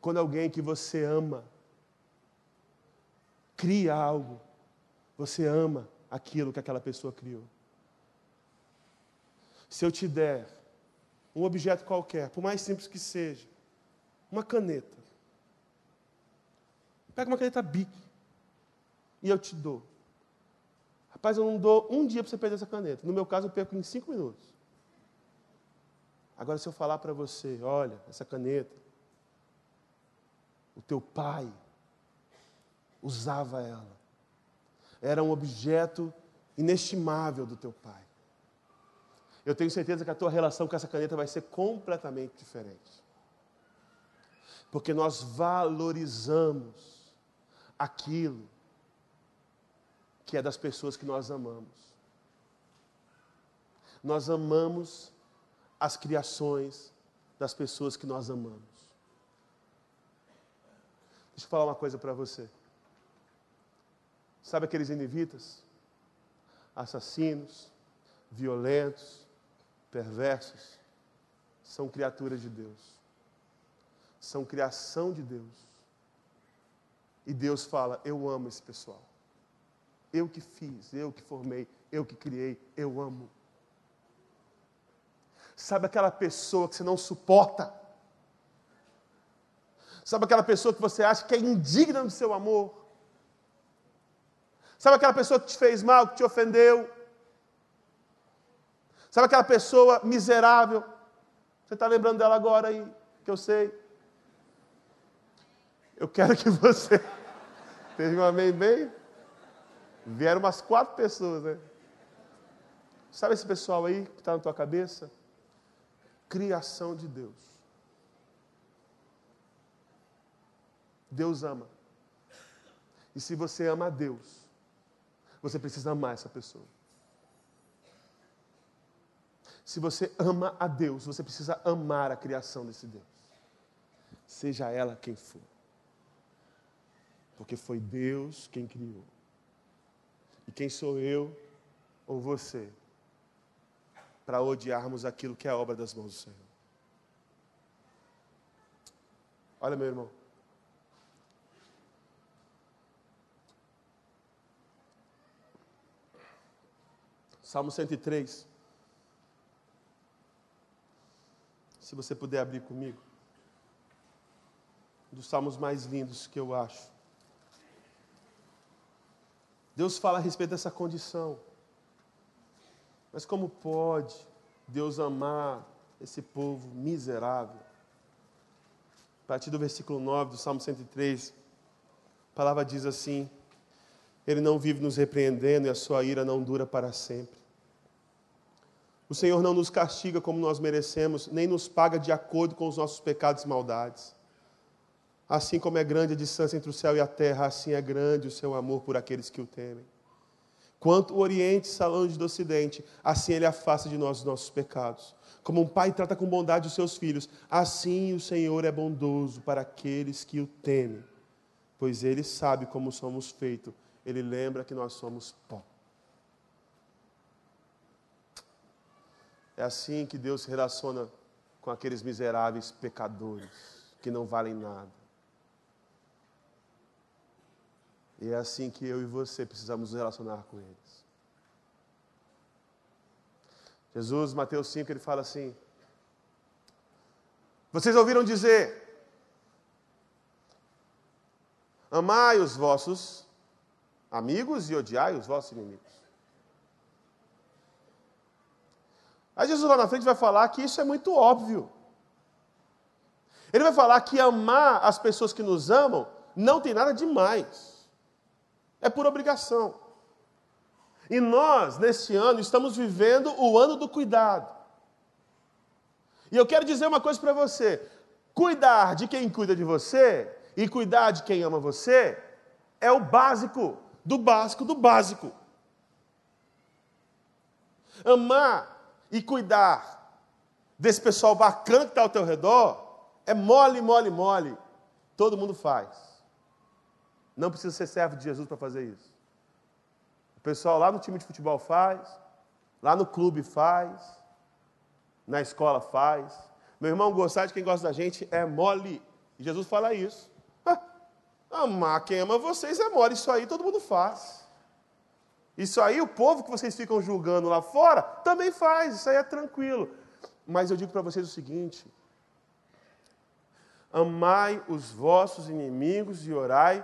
[0.00, 1.44] Quando alguém que você ama
[3.56, 4.40] cria algo,
[5.18, 7.44] você ama aquilo que aquela pessoa criou.
[9.68, 10.48] Se eu te der
[11.34, 13.46] um objeto qualquer, por mais simples que seja,
[14.30, 14.96] uma caneta,
[17.14, 17.90] pega uma caneta Bic
[19.22, 19.82] e eu te dou.
[21.10, 23.06] Rapaz, eu não dou um dia para você perder essa caneta.
[23.06, 24.48] No meu caso, eu perco em cinco minutos.
[26.38, 28.74] Agora, se eu falar para você, olha, essa caneta,
[30.74, 31.52] o teu pai
[33.02, 34.00] usava ela.
[35.02, 36.12] Era um objeto
[36.56, 38.02] inestimável do teu pai.
[39.44, 43.02] Eu tenho certeza que a tua relação com essa caneta vai ser completamente diferente.
[44.70, 47.10] Porque nós valorizamos
[47.78, 48.48] aquilo
[50.26, 51.90] que é das pessoas que nós amamos.
[54.02, 55.12] Nós amamos
[55.78, 56.92] as criações
[57.38, 58.60] das pessoas que nós amamos.
[61.32, 62.48] Deixa eu falar uma coisa para você.
[64.42, 65.62] Sabe aqueles inivitas?
[66.76, 67.70] Assassinos,
[68.30, 69.26] violentos,
[69.90, 70.78] perversos,
[71.62, 73.00] são criaturas de Deus.
[74.20, 75.68] São criação de Deus.
[77.26, 79.02] E Deus fala: Eu amo esse pessoal.
[80.12, 83.30] Eu que fiz, eu que formei, eu que criei, eu amo.
[85.54, 87.72] Sabe aquela pessoa que você não suporta?
[90.04, 92.74] Sabe aquela pessoa que você acha que é indigna do seu amor?
[94.78, 96.90] Sabe aquela pessoa que te fez mal, que te ofendeu?
[99.10, 100.84] Sabe aquela pessoa miserável?
[101.64, 102.86] Você está lembrando dela agora aí,
[103.24, 103.76] que eu sei?
[105.96, 106.98] Eu quero que você.
[107.96, 108.90] Teve um amém bem?
[110.06, 111.58] Vieram umas quatro pessoas, né?
[113.10, 115.10] Sabe esse pessoal aí que está na tua cabeça?
[116.28, 117.50] Criação de Deus.
[121.10, 121.66] Deus ama.
[123.14, 124.46] E se você ama a Deus,
[125.42, 126.64] você precisa amar essa pessoa.
[129.70, 133.04] Se você ama a Deus, você precisa amar a criação desse Deus.
[134.26, 135.40] Seja ela quem for.
[137.36, 139.04] Porque foi Deus quem criou.
[140.48, 141.40] E quem sou eu
[142.04, 142.68] ou você
[144.26, 146.36] para odiarmos aquilo que é obra das mãos do Senhor?
[149.60, 150.10] Olha, meu irmão.
[157.44, 158.49] Salmo 103.
[161.90, 162.96] Se você puder abrir comigo.
[165.12, 166.88] Um dos salmos mais lindos que eu acho.
[169.74, 171.36] Deus fala a respeito dessa condição.
[173.12, 174.14] Mas como pode
[174.68, 175.66] Deus amar
[176.00, 177.60] esse povo miserável?
[179.24, 181.34] A partir do versículo 9 do Salmo 103,
[182.32, 183.28] a palavra diz assim:
[184.24, 187.39] Ele não vive nos repreendendo e a sua ira não dura para sempre.
[189.10, 192.76] O Senhor não nos castiga como nós merecemos, nem nos paga de acordo com os
[192.76, 194.14] nossos pecados e maldades.
[195.28, 198.28] Assim como é grande a distância entre o céu e a terra, assim é grande
[198.28, 199.84] o seu amor por aqueles que o temem.
[200.78, 205.12] Quanto o Oriente está longe do Ocidente, assim ele afasta de nós os nossos pecados.
[205.42, 209.62] Como um pai trata com bondade os seus filhos, assim o Senhor é bondoso para
[209.62, 211.02] aqueles que o temem,
[211.80, 213.74] pois ele sabe como somos feitos,
[214.06, 215.60] ele lembra que nós somos pó.
[219.60, 221.06] É assim que Deus se relaciona
[221.60, 223.50] com aqueles miseráveis pecadores
[224.00, 224.90] que não valem nada.
[228.18, 231.04] E é assim que eu e você precisamos nos relacionar com eles.
[233.94, 235.54] Jesus, Mateus 5, ele fala assim:
[237.70, 239.04] Vocês ouviram dizer:
[241.90, 243.26] Amai os vossos
[244.10, 245.99] amigos e odiai os vossos inimigos.
[249.40, 251.72] Aí Jesus lá na frente vai falar que isso é muito óbvio.
[253.50, 257.88] Ele vai falar que amar as pessoas que nos amam não tem nada de mais.
[258.82, 259.80] É por obrigação.
[261.08, 264.46] E nós, nesse ano, estamos vivendo o ano do cuidado.
[266.30, 267.80] E eu quero dizer uma coisa para você:
[268.34, 272.22] cuidar de quem cuida de você e cuidar de quem ama você
[272.78, 275.32] é o básico, do básico, do básico.
[278.04, 278.79] Amar
[279.10, 280.00] e cuidar
[280.78, 282.90] desse pessoal bacana que está ao teu redor
[283.26, 284.56] é mole, mole, mole.
[285.16, 285.88] Todo mundo faz.
[287.36, 289.10] Não precisa ser servo de Jesus para fazer isso.
[290.36, 292.00] O pessoal lá no time de futebol faz,
[292.82, 294.00] lá no clube faz,
[295.26, 296.32] na escola faz.
[296.80, 299.02] Meu irmão, gostar de quem gosta da gente é mole.
[299.38, 300.30] E Jesus fala isso.
[301.50, 303.14] Amar quem ama vocês é mole.
[303.14, 304.39] Isso aí todo mundo faz.
[305.60, 309.22] Isso aí o povo que vocês ficam julgando lá fora também faz, isso aí é
[309.22, 309.94] tranquilo.
[310.46, 311.86] Mas eu digo para vocês o seguinte:
[313.92, 316.82] amai os vossos inimigos e orai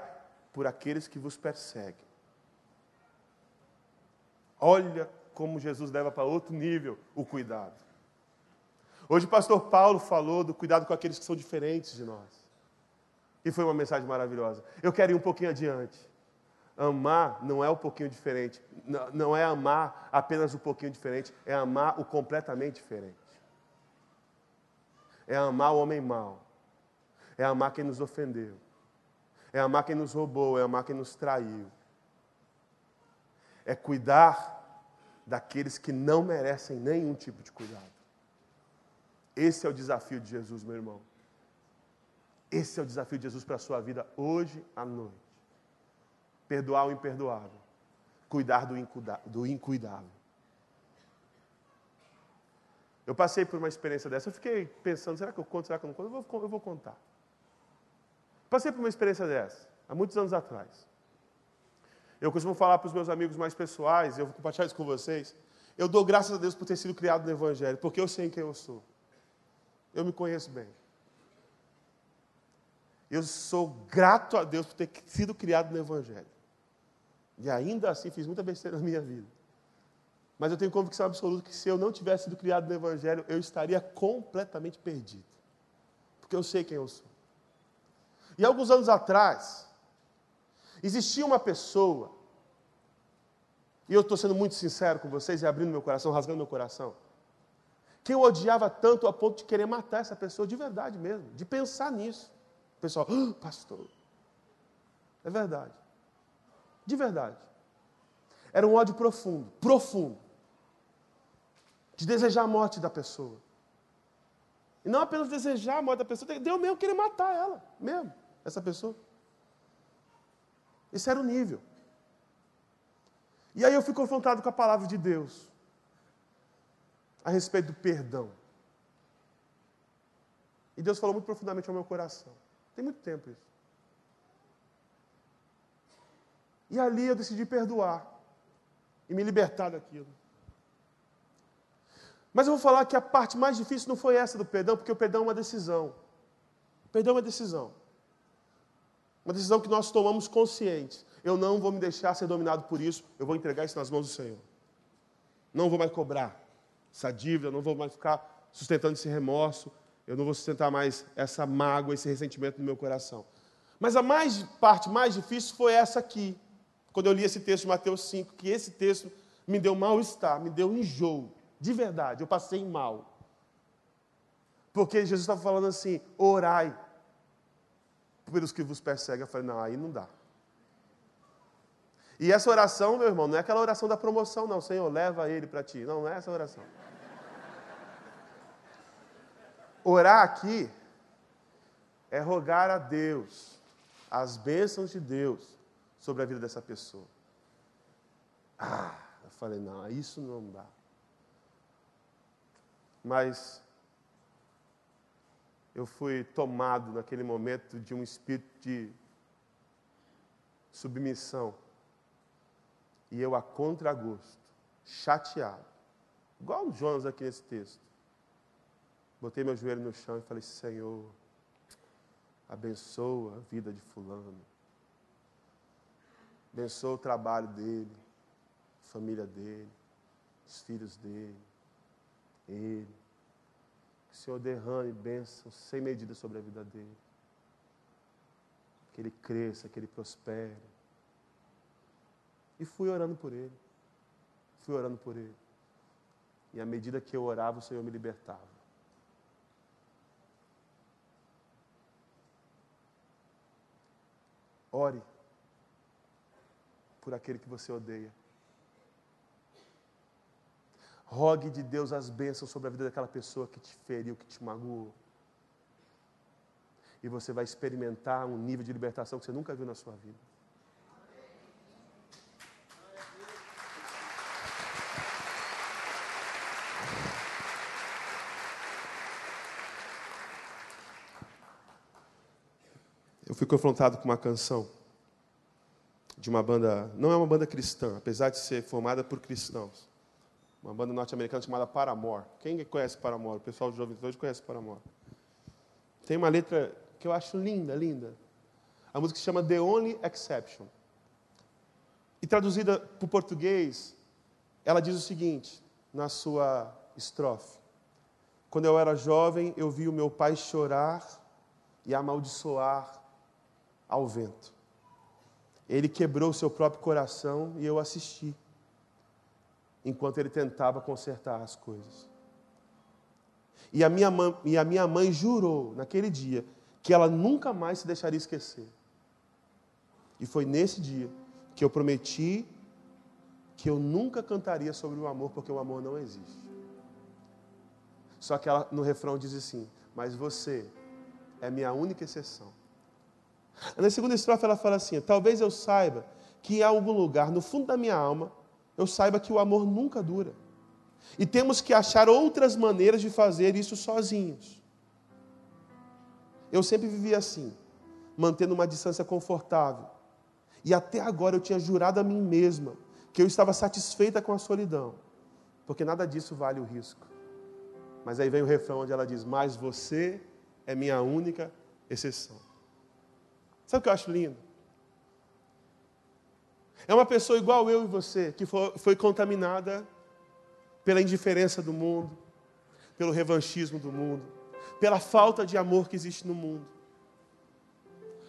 [0.52, 2.06] por aqueles que vos perseguem.
[4.60, 7.80] Olha como Jesus leva para outro nível o cuidado.
[9.08, 12.28] Hoje o pastor Paulo falou do cuidado com aqueles que são diferentes de nós.
[13.42, 14.62] E foi uma mensagem maravilhosa.
[14.82, 15.98] Eu quero ir um pouquinho adiante.
[16.76, 18.62] Amar não é um pouquinho diferente.
[19.12, 21.34] Não é amar apenas um pouquinho diferente.
[21.46, 23.16] É amar o completamente diferente.
[25.26, 26.44] É amar o homem mau.
[27.38, 28.56] É amar quem nos ofendeu.
[29.52, 30.58] É amar quem nos roubou.
[30.58, 31.66] É amar quem nos traiu.
[33.64, 34.54] É cuidar
[35.26, 37.90] daqueles que não merecem nenhum tipo de cuidado.
[39.34, 41.00] Esse é o desafio de Jesus, meu irmão.
[42.50, 45.25] Esse é o desafio de Jesus para a sua vida hoje à noite
[46.48, 47.50] perdoar o imperdoável,
[48.28, 48.74] cuidar do,
[49.26, 50.10] do incuidável.
[53.06, 55.84] Eu passei por uma experiência dessa, eu fiquei pensando, será que eu conto, será que
[55.84, 56.06] eu não conto?
[56.06, 56.96] Eu vou, eu vou contar.
[58.50, 60.86] Passei por uma experiência dessa, há muitos anos atrás.
[62.20, 65.36] Eu costumo falar para os meus amigos mais pessoais, eu vou compartilhar isso com vocês.
[65.76, 68.42] Eu dou graças a Deus por ter sido criado no Evangelho, porque eu sei quem
[68.42, 68.82] eu sou.
[69.92, 70.68] Eu me conheço bem.
[73.10, 76.26] Eu sou grato a Deus por ter sido criado no Evangelho.
[77.38, 79.26] E ainda assim fiz muita besteira na minha vida.
[80.38, 83.38] Mas eu tenho convicção absoluta que se eu não tivesse sido criado no Evangelho, eu
[83.38, 85.24] estaria completamente perdido.
[86.20, 87.06] Porque eu sei quem eu sou.
[88.36, 89.66] E alguns anos atrás,
[90.82, 92.10] existia uma pessoa,
[93.88, 96.94] e eu estou sendo muito sincero com vocês e abrindo meu coração, rasgando meu coração,
[98.04, 101.44] que eu odiava tanto a ponto de querer matar essa pessoa de verdade mesmo, de
[101.44, 102.30] pensar nisso.
[102.78, 103.86] O pessoal, oh, pastor,
[105.24, 105.72] é verdade.
[106.86, 107.36] De verdade.
[108.52, 110.18] Era um ódio profundo, profundo.
[111.96, 113.38] De desejar a morte da pessoa.
[114.84, 118.12] E não apenas desejar a morte da pessoa, Deus mesmo querer matar ela, mesmo,
[118.44, 118.94] essa pessoa.
[120.92, 121.60] Esse era o nível.
[123.54, 125.48] E aí eu fui confrontado com a palavra de Deus
[127.24, 128.30] a respeito do perdão.
[130.76, 132.32] E Deus falou muito profundamente ao meu coração.
[132.74, 133.45] Tem muito tempo isso.
[136.70, 138.04] E ali eu decidi perdoar
[139.08, 140.06] e me libertar daquilo.
[142.32, 144.92] Mas eu vou falar que a parte mais difícil não foi essa do perdão, porque
[144.92, 145.94] o perdão é uma decisão.
[146.84, 147.72] O perdão é uma decisão.
[149.24, 151.06] Uma decisão que nós tomamos conscientes.
[151.24, 154.06] Eu não vou me deixar ser dominado por isso, eu vou entregar isso nas mãos
[154.08, 154.38] do Senhor.
[155.52, 156.40] Não vou mais cobrar
[156.92, 159.72] essa dívida, não vou mais ficar sustentando esse remorso,
[160.06, 163.24] eu não vou sustentar mais essa mágoa, esse ressentimento no meu coração.
[163.80, 166.38] Mas a mais, parte mais difícil foi essa aqui
[166.96, 169.12] quando eu li esse texto de Mateus 5, que esse texto
[169.46, 171.30] me deu mal-estar, me deu enjoo.
[171.60, 173.18] De verdade, eu passei mal.
[174.72, 176.74] Porque Jesus estava falando assim: orai
[178.32, 179.20] pelos que vos perseguem.
[179.20, 180.08] Eu falei: não, aí não dá.
[182.18, 184.62] E essa oração, meu irmão, não é aquela oração da promoção, não.
[184.62, 185.84] Senhor, leva ele para ti.
[185.84, 186.64] Não, não é essa oração.
[189.84, 190.70] Orar aqui
[192.10, 193.60] é rogar a Deus
[194.10, 195.55] as bênçãos de Deus
[196.06, 197.04] sobre a vida dessa pessoa.
[198.56, 200.64] Ah, eu falei, não, isso não dá.
[203.02, 203.60] Mas
[205.74, 208.92] eu fui tomado naquele momento de um espírito de
[210.70, 211.52] submissão.
[213.10, 214.38] E eu, a contragosto,
[214.84, 215.66] chateado,
[216.40, 217.82] igual o Jonas aqui nesse texto,
[219.20, 221.04] botei meu joelho no chão e falei: Senhor,
[222.48, 224.40] abençoa a vida de Fulano,
[226.56, 227.94] abençoa o trabalho dele,
[228.82, 229.68] a família dele,
[230.46, 231.36] os filhos dele,
[232.48, 232.88] ele.
[234.08, 236.96] Que o Senhor derrame bênçãos sem medida sobre a vida dele.
[238.94, 240.56] Que ele cresça, que ele prospere.
[242.58, 243.52] E fui orando por ele.
[244.62, 245.36] Fui orando por ele.
[246.54, 248.56] E à medida que eu orava, o Senhor me libertava.
[254.72, 255.02] Ore
[257.06, 258.12] por aquele que você odeia.
[261.04, 264.42] Rogue de Deus as bênçãos sobre a vida daquela pessoa que te feriu, que te
[264.42, 264.92] magoou.
[267.04, 270.18] E você vai experimentar um nível de libertação que você nunca viu na sua vida.
[283.24, 284.68] Eu fui confrontado com uma canção
[286.26, 289.88] de uma banda, não é uma banda cristã, apesar de ser formada por cristãos
[290.60, 292.24] uma banda norte-americana chamada Paramore.
[292.40, 293.36] Quem conhece Paramore?
[293.36, 294.80] O pessoal de jovens hoje conhece Paramore.
[296.04, 298.12] Tem uma letra que eu acho linda, linda.
[298.92, 300.66] A música se chama The Only Exception.
[302.20, 303.96] E traduzida para o português,
[304.64, 305.62] ela diz o seguinte,
[305.94, 307.56] na sua estrofe:
[308.50, 311.06] Quando eu era jovem, eu vi o meu pai chorar
[311.84, 313.00] e amaldiçoar
[313.88, 314.55] ao vento.
[315.68, 318.34] Ele quebrou seu próprio coração e eu assisti
[319.84, 322.08] enquanto ele tentava consertar as coisas.
[323.72, 326.44] E a minha mãe, e a minha mãe jurou naquele dia
[326.82, 328.68] que ela nunca mais se deixaria esquecer.
[330.20, 331.10] E foi nesse dia
[331.54, 332.46] que eu prometi
[333.56, 336.44] que eu nunca cantaria sobre o amor, porque o amor não existe.
[338.20, 340.68] Só que ela no refrão diz assim: Mas você
[341.40, 342.52] é minha única exceção.
[343.76, 346.04] Na segunda estrofe ela fala assim: Talvez eu saiba
[346.42, 348.30] que em algum lugar no fundo da minha alma
[348.76, 350.32] eu saiba que o amor nunca dura.
[351.18, 354.62] E temos que achar outras maneiras de fazer isso sozinhos.
[356.52, 357.56] Eu sempre vivi assim,
[358.16, 359.86] mantendo uma distância confortável.
[360.64, 362.74] E até agora eu tinha jurado a mim mesma
[363.12, 364.94] que eu estava satisfeita com a solidão,
[365.66, 367.06] porque nada disso vale o risco.
[368.04, 370.20] Mas aí vem o refrão onde ela diz: Mas você
[370.66, 371.50] é minha única
[371.88, 372.45] exceção.
[373.66, 374.36] Sabe o que eu acho lindo?
[376.86, 379.86] É uma pessoa igual eu e você, que foi, contaminada
[380.84, 382.16] pela indiferença do mundo,
[382.96, 384.22] pelo revanchismo do mundo,
[384.78, 386.64] pela falta de amor que existe no mundo.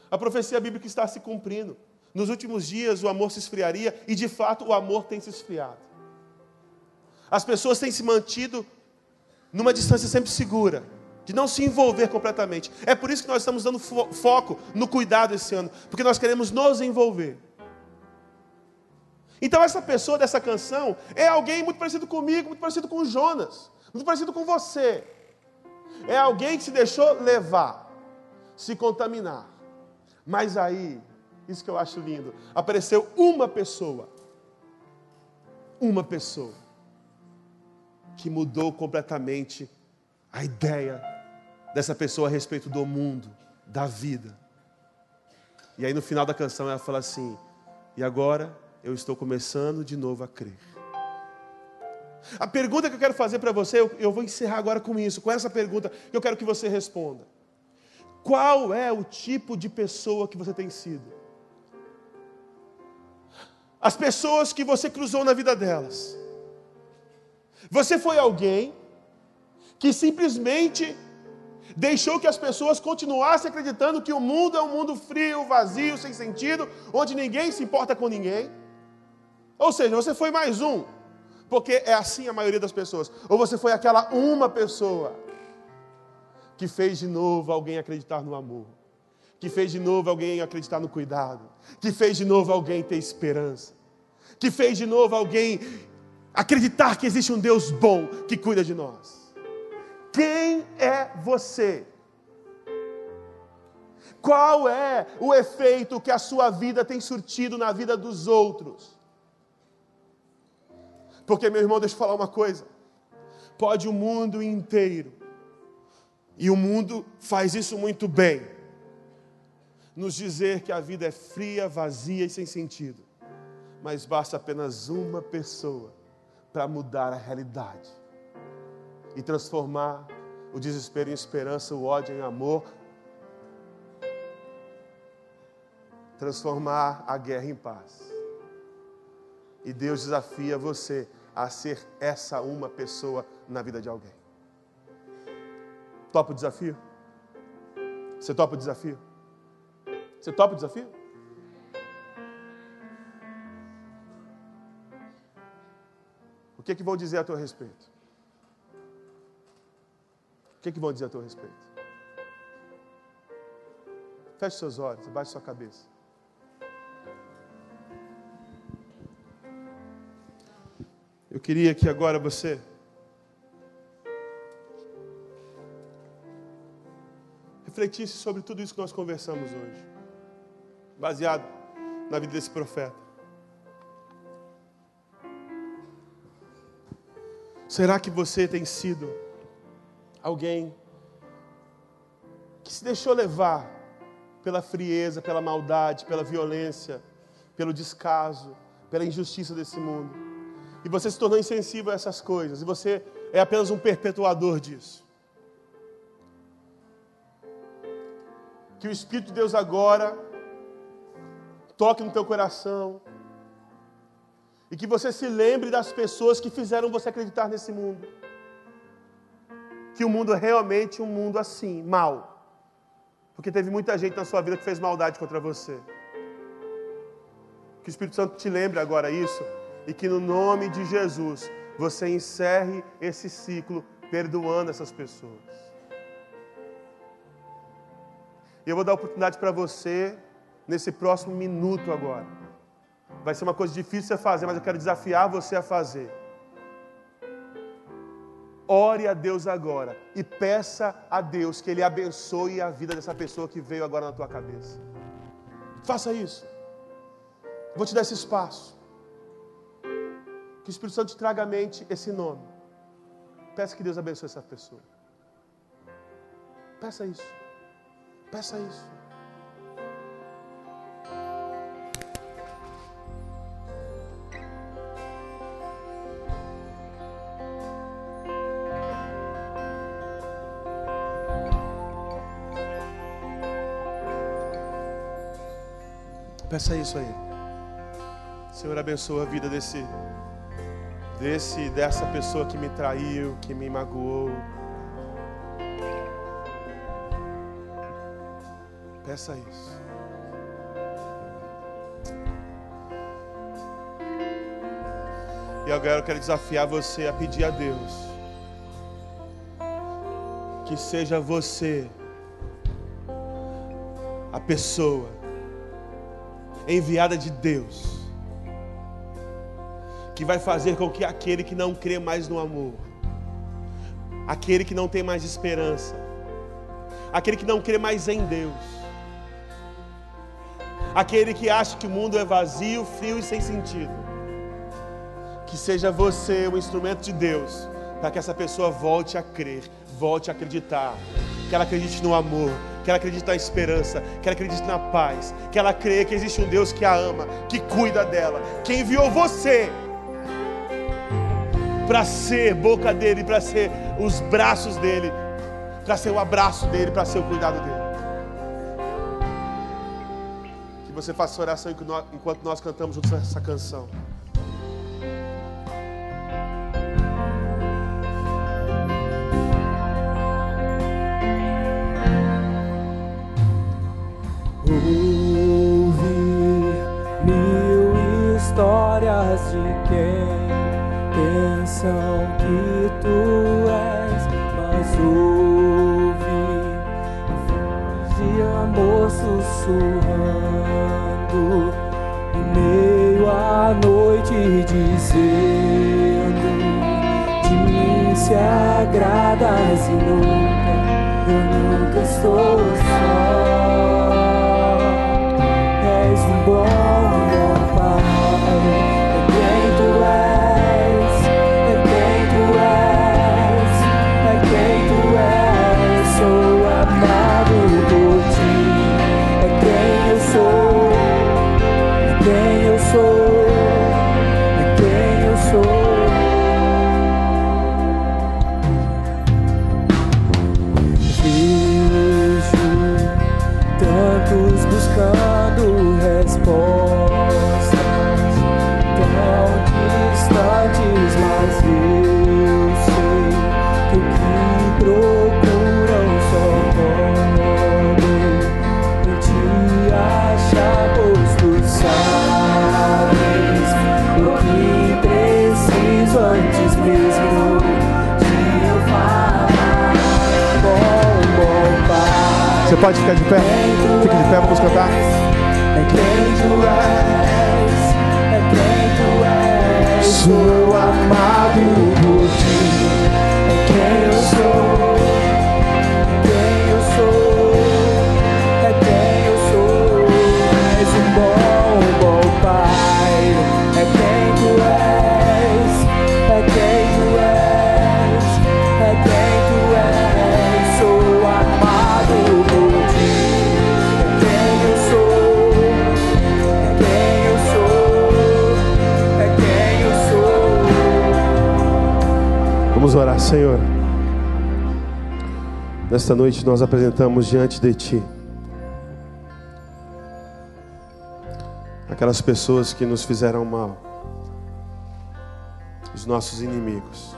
[0.10, 1.78] A profecia bíblica está se cumprindo.
[2.14, 5.78] Nos últimos dias o amor se esfriaria e de fato o amor tem se esfriado.
[7.30, 8.66] As pessoas têm se mantido
[9.54, 10.84] numa distância sempre segura,
[11.28, 12.72] de não se envolver completamente.
[12.86, 16.18] É por isso que nós estamos dando fo foco no cuidado esse ano, porque nós
[16.18, 17.38] queremos nos envolver.
[19.42, 23.70] Então, essa pessoa dessa canção é alguém muito parecido comigo, muito parecido com o Jonas,
[23.94, 25.04] muito parecido com você.
[26.08, 27.92] É alguém que se deixou levar,
[28.56, 29.46] se contaminar.
[30.26, 30.98] Mas aí,
[31.46, 34.08] isso que eu acho lindo, apareceu uma pessoa,
[35.78, 36.54] uma pessoa,
[38.16, 39.70] que mudou completamente
[40.32, 41.17] a ideia
[41.74, 43.30] dessa pessoa a respeito do mundo,
[43.66, 44.38] da vida.
[45.78, 47.38] E aí no final da canção ela fala assim:
[47.96, 50.58] e agora eu estou começando de novo a crer.
[52.40, 55.22] A pergunta que eu quero fazer para você, eu, eu vou encerrar agora com isso,
[55.22, 57.26] com essa pergunta que eu quero que você responda.
[58.24, 61.18] Qual é o tipo de pessoa que você tem sido?
[63.80, 66.18] As pessoas que você cruzou na vida delas.
[67.70, 68.74] Você foi alguém
[69.80, 70.96] que simplesmente
[71.78, 76.12] deixou que as pessoas continuassem acreditando que o mundo é um mundo frio, vazio, sem
[76.12, 78.50] sentido, onde ninguém se importa com ninguém.
[79.60, 80.84] Ou seja, você foi mais um,
[81.48, 83.12] porque é assim a maioria das pessoas.
[83.30, 85.16] Ou você foi aquela uma pessoa
[86.58, 88.66] que fez de novo alguém acreditar no amor,
[89.40, 91.42] que fez de novo alguém acreditar no cuidado,
[91.80, 93.78] que fez de novo alguém ter esperança.
[94.40, 95.60] que fez de novo alguém
[96.32, 99.17] acreditar que existe um Deus bom que cuida de nós.
[100.18, 101.86] Quem é você?
[104.20, 108.98] Qual é o efeito que a sua vida tem surtido na vida dos outros?
[111.24, 112.66] Porque, meu irmão, deixa eu falar uma coisa.
[113.60, 115.14] Pode o mundo inteiro,
[116.36, 118.42] e o mundo faz isso muito bem,
[119.96, 123.04] nos dizer que a vida é fria, vazia e sem sentido.
[123.84, 125.94] Mas basta apenas uma pessoa
[126.52, 128.07] para mudar a realidade
[129.18, 130.06] e transformar
[130.54, 132.64] o desespero em esperança, o ódio em amor,
[136.20, 138.14] transformar a guerra em paz.
[139.66, 144.14] E Deus desafia você a ser essa uma pessoa na vida de alguém.
[146.12, 146.78] Topa o desafio?
[148.20, 149.00] Você topa o desafio?
[150.22, 150.88] Você topa o desafio?
[156.56, 157.97] O que, é que vão dizer a teu respeito?
[160.68, 161.56] Que, que vão dizer a teu respeito?
[164.38, 165.88] Feche seus olhos, abaixe sua cabeça.
[171.32, 172.60] Eu queria que agora você
[177.66, 179.86] refletisse sobre tudo isso que nós conversamos hoje,
[181.00, 181.48] baseado
[182.12, 182.96] na vida desse profeta.
[187.70, 189.27] Será que você tem sido
[190.28, 190.74] alguém
[192.64, 193.62] que se deixou levar
[194.44, 197.02] pela frieza, pela maldade, pela violência,
[197.56, 198.56] pelo descaso,
[198.92, 200.28] pela injustiça desse mundo?
[200.88, 203.04] e você se tornou insensível a essas coisas, e você
[203.34, 205.06] é apenas um perpetuador disso.
[208.80, 210.18] Que o Espírito de Deus agora
[211.76, 213.02] toque no teu coração,
[214.72, 218.08] e que você se lembre das pessoas que fizeram você acreditar nesse mundo.
[219.98, 222.16] Que o mundo é realmente um mundo assim, mal.
[223.36, 225.76] Porque teve muita gente na sua vida que fez maldade contra você.
[227.82, 229.44] Que o Espírito Santo te lembre agora isso
[229.88, 235.50] e que no nome de Jesus você encerre esse ciclo perdoando essas pessoas.
[238.66, 240.18] E eu vou dar oportunidade para você
[240.68, 242.28] nesse próximo minuto agora.
[243.24, 246.08] Vai ser uma coisa difícil você fazer, mas eu quero desafiar você a fazer.
[248.68, 253.48] Ore a Deus agora e peça a Deus que Ele abençoe a vida dessa pessoa
[253.48, 254.78] que veio agora na tua cabeça.
[255.86, 256.46] Faça isso.
[257.76, 258.78] Vou te dar esse espaço.
[260.64, 262.46] Que o Espírito Santo te traga à mente esse nome.
[263.56, 264.82] Peça que Deus abençoe essa pessoa.
[266.82, 267.34] Peça isso.
[268.30, 268.97] Peça isso.
[286.50, 287.16] Peça isso aí.
[288.52, 289.86] Senhor, abençoa a vida desse
[291.20, 294.30] desse dessa pessoa que me traiu, que me magoou.
[299.06, 299.82] Peça isso.
[305.66, 308.08] E agora eu quero desafiar você a pedir a Deus
[310.68, 311.90] que seja você
[314.34, 315.17] a pessoa
[316.74, 317.98] enviada de Deus
[320.18, 322.74] que vai fazer com que aquele que não crê mais no amor,
[324.28, 325.96] aquele que não tem mais esperança,
[327.14, 328.52] aquele que não crê mais em Deus,
[330.96, 333.94] aquele que acha que o mundo é vazio, frio e sem sentido,
[335.46, 337.70] que seja você o instrumento de Deus
[338.02, 339.64] para que essa pessoa volte a crer,
[340.00, 340.96] volte a acreditar,
[341.48, 342.50] que ela acredite no amor,
[342.88, 346.40] que ela acredite na esperança, que ela acredite na paz, que ela creia que existe
[346.40, 349.70] um Deus que a ama, que cuida dela, que enviou você
[351.86, 353.70] para ser boca dele, para ser
[354.00, 355.12] os braços dele,
[355.84, 357.82] para ser o abraço dele, para ser o cuidado dele.
[360.86, 361.70] Que você faça oração
[362.14, 363.90] enquanto nós cantamos juntos essa canção.
[374.70, 376.04] Ouvir
[377.24, 377.94] mil
[378.36, 380.28] histórias de quem
[381.14, 382.62] pensam que
[383.02, 383.20] tu
[383.70, 384.22] és,
[384.56, 386.44] mas ouve
[388.16, 389.84] de amor sussurrando
[392.34, 394.08] em meio à noite
[395.08, 396.48] fazendo,
[397.44, 400.74] de mim se agradas e nunca,
[401.28, 403.87] eu nunca estou só.
[462.82, 463.38] Pode ficar de pé?
[464.02, 464.90] Fique de pé, vamos cantar.
[464.90, 466.00] É quem
[466.42, 467.96] tu és,
[468.34, 469.10] é quem tu
[470.00, 470.57] és.
[503.28, 503.60] Senhor.
[505.92, 508.04] Nesta noite nós apresentamos diante de Ti
[511.90, 513.76] aquelas pessoas que nos fizeram mal,
[515.94, 517.18] os nossos inimigos,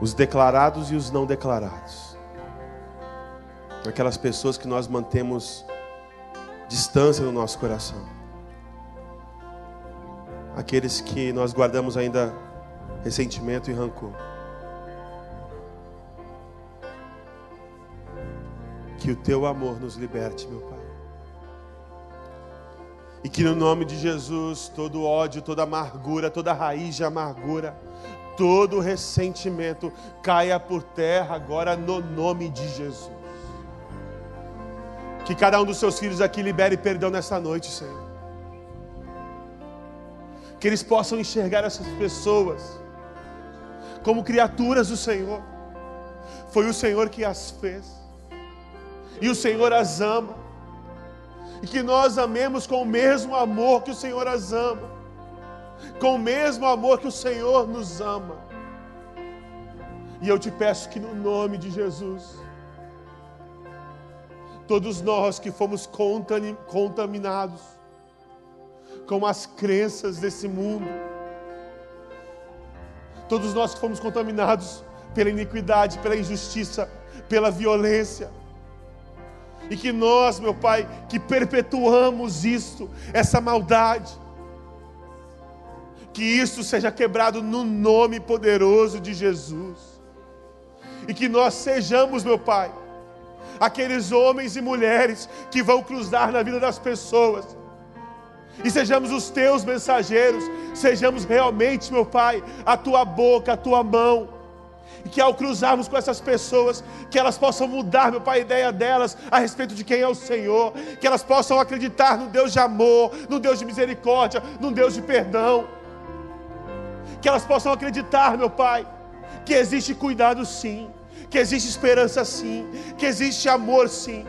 [0.00, 2.18] os declarados e os não declarados,
[3.86, 5.64] aquelas pessoas que nós mantemos
[6.68, 8.04] distância no nosso coração,
[10.56, 12.45] aqueles que nós guardamos ainda
[13.02, 14.12] ressentimento e rancor.
[18.98, 20.78] Que o teu amor nos liberte, meu Pai.
[23.22, 27.76] E que no nome de Jesus, todo ódio, toda amargura, toda raiz de amargura,
[28.36, 33.10] todo ressentimento caia por terra agora no nome de Jesus.
[35.24, 38.05] Que cada um dos seus filhos aqui libere perdão nessa noite, Senhor.
[40.58, 42.78] Que eles possam enxergar essas pessoas
[44.02, 45.42] como criaturas do Senhor.
[46.50, 47.84] Foi o Senhor que as fez.
[49.20, 50.34] E o Senhor as ama.
[51.62, 54.88] E que nós amemos com o mesmo amor que o Senhor as ama.
[56.00, 58.36] Com o mesmo amor que o Senhor nos ama.
[60.22, 62.38] E eu te peço que no nome de Jesus,
[64.66, 67.60] todos nós que fomos contami- contaminados
[69.06, 70.88] com as crenças desse mundo,
[73.28, 74.84] todos nós que fomos contaminados
[75.14, 76.90] pela iniquidade, pela injustiça,
[77.28, 78.30] pela violência,
[79.70, 84.12] e que nós, meu Pai, que perpetuamos isto, essa maldade,
[86.12, 90.00] que isso seja quebrado no nome poderoso de Jesus,
[91.08, 92.72] e que nós sejamos, meu Pai,
[93.58, 97.56] aqueles homens e mulheres que vão cruzar na vida das pessoas,
[98.64, 100.44] e sejamos os teus mensageiros,
[100.74, 104.28] sejamos realmente, meu Pai, a tua boca, a tua mão,
[105.04, 108.72] e que ao cruzarmos com essas pessoas, que elas possam mudar, meu Pai, a ideia
[108.72, 112.58] delas a respeito de quem é o Senhor, que elas possam acreditar no Deus de
[112.58, 115.68] amor, no Deus de misericórdia, no Deus de perdão,
[117.20, 118.86] que elas possam acreditar, meu Pai,
[119.44, 120.90] que existe cuidado sim,
[121.30, 122.66] que existe esperança sim,
[122.98, 124.24] que existe amor sim.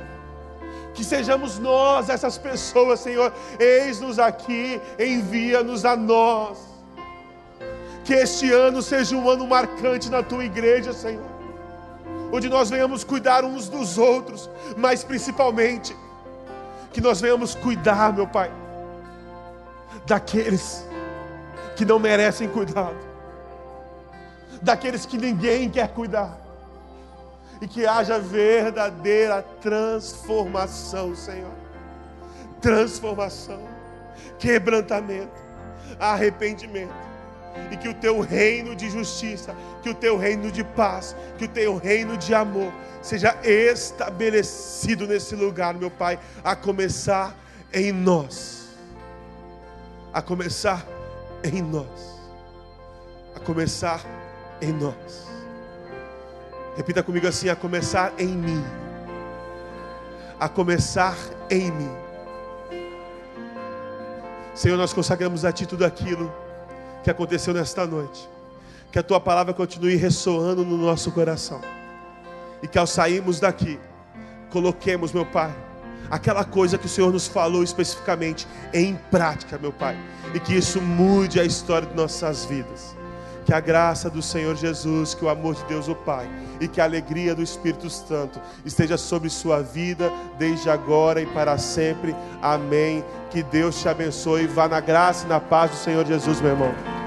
[0.98, 3.32] Que sejamos nós essas pessoas, Senhor.
[3.60, 6.58] Eis-nos aqui, envia-nos a nós.
[8.04, 11.30] Que este ano seja um ano marcante na tua igreja, Senhor.
[12.34, 15.96] Onde nós venhamos cuidar uns dos outros, mas principalmente
[16.92, 18.52] que nós venhamos cuidar, meu Pai,
[20.08, 20.84] daqueles
[21.76, 22.98] que não merecem cuidado,
[24.64, 26.36] daqueles que ninguém quer cuidar,
[27.62, 31.54] e que haja verdadeira transformação, Senhor.
[32.62, 33.62] Transformação,
[34.40, 35.42] quebrantamento,
[36.00, 37.08] arrependimento
[37.72, 41.48] e que o teu reino de justiça, que o teu reino de paz, que o
[41.48, 47.36] teu reino de amor seja estabelecido nesse lugar, meu Pai, a começar
[47.74, 48.68] em nós,
[50.14, 50.86] a começar
[51.44, 52.18] em nós.
[53.36, 54.04] A começar
[54.62, 55.27] em nós.
[56.78, 58.64] Repita comigo assim: a começar em mim.
[60.40, 61.18] A começar
[61.50, 61.92] em mim.
[64.54, 66.32] Senhor, nós consagramos a Ti tudo aquilo
[67.04, 68.30] que aconteceu nesta noite.
[68.92, 71.62] Que a Tua palavra continue ressoando no nosso coração.
[72.62, 73.80] E que ao sairmos daqui,
[74.50, 75.54] coloquemos, meu Pai,
[76.10, 79.96] aquela coisa que o Senhor nos falou especificamente em prática, meu Pai.
[80.34, 82.97] E que isso mude a história de nossas vidas.
[83.48, 86.30] Que a graça do Senhor Jesus, que o amor de Deus, o Pai,
[86.60, 91.58] e que a alegria do Espírito Santo esteja sobre sua vida, desde agora e para
[91.58, 92.14] sempre.
[92.42, 93.06] Amém.
[93.30, 94.48] Que Deus te abençoe.
[94.48, 97.07] Vá na graça e na paz do Senhor Jesus, meu irmão.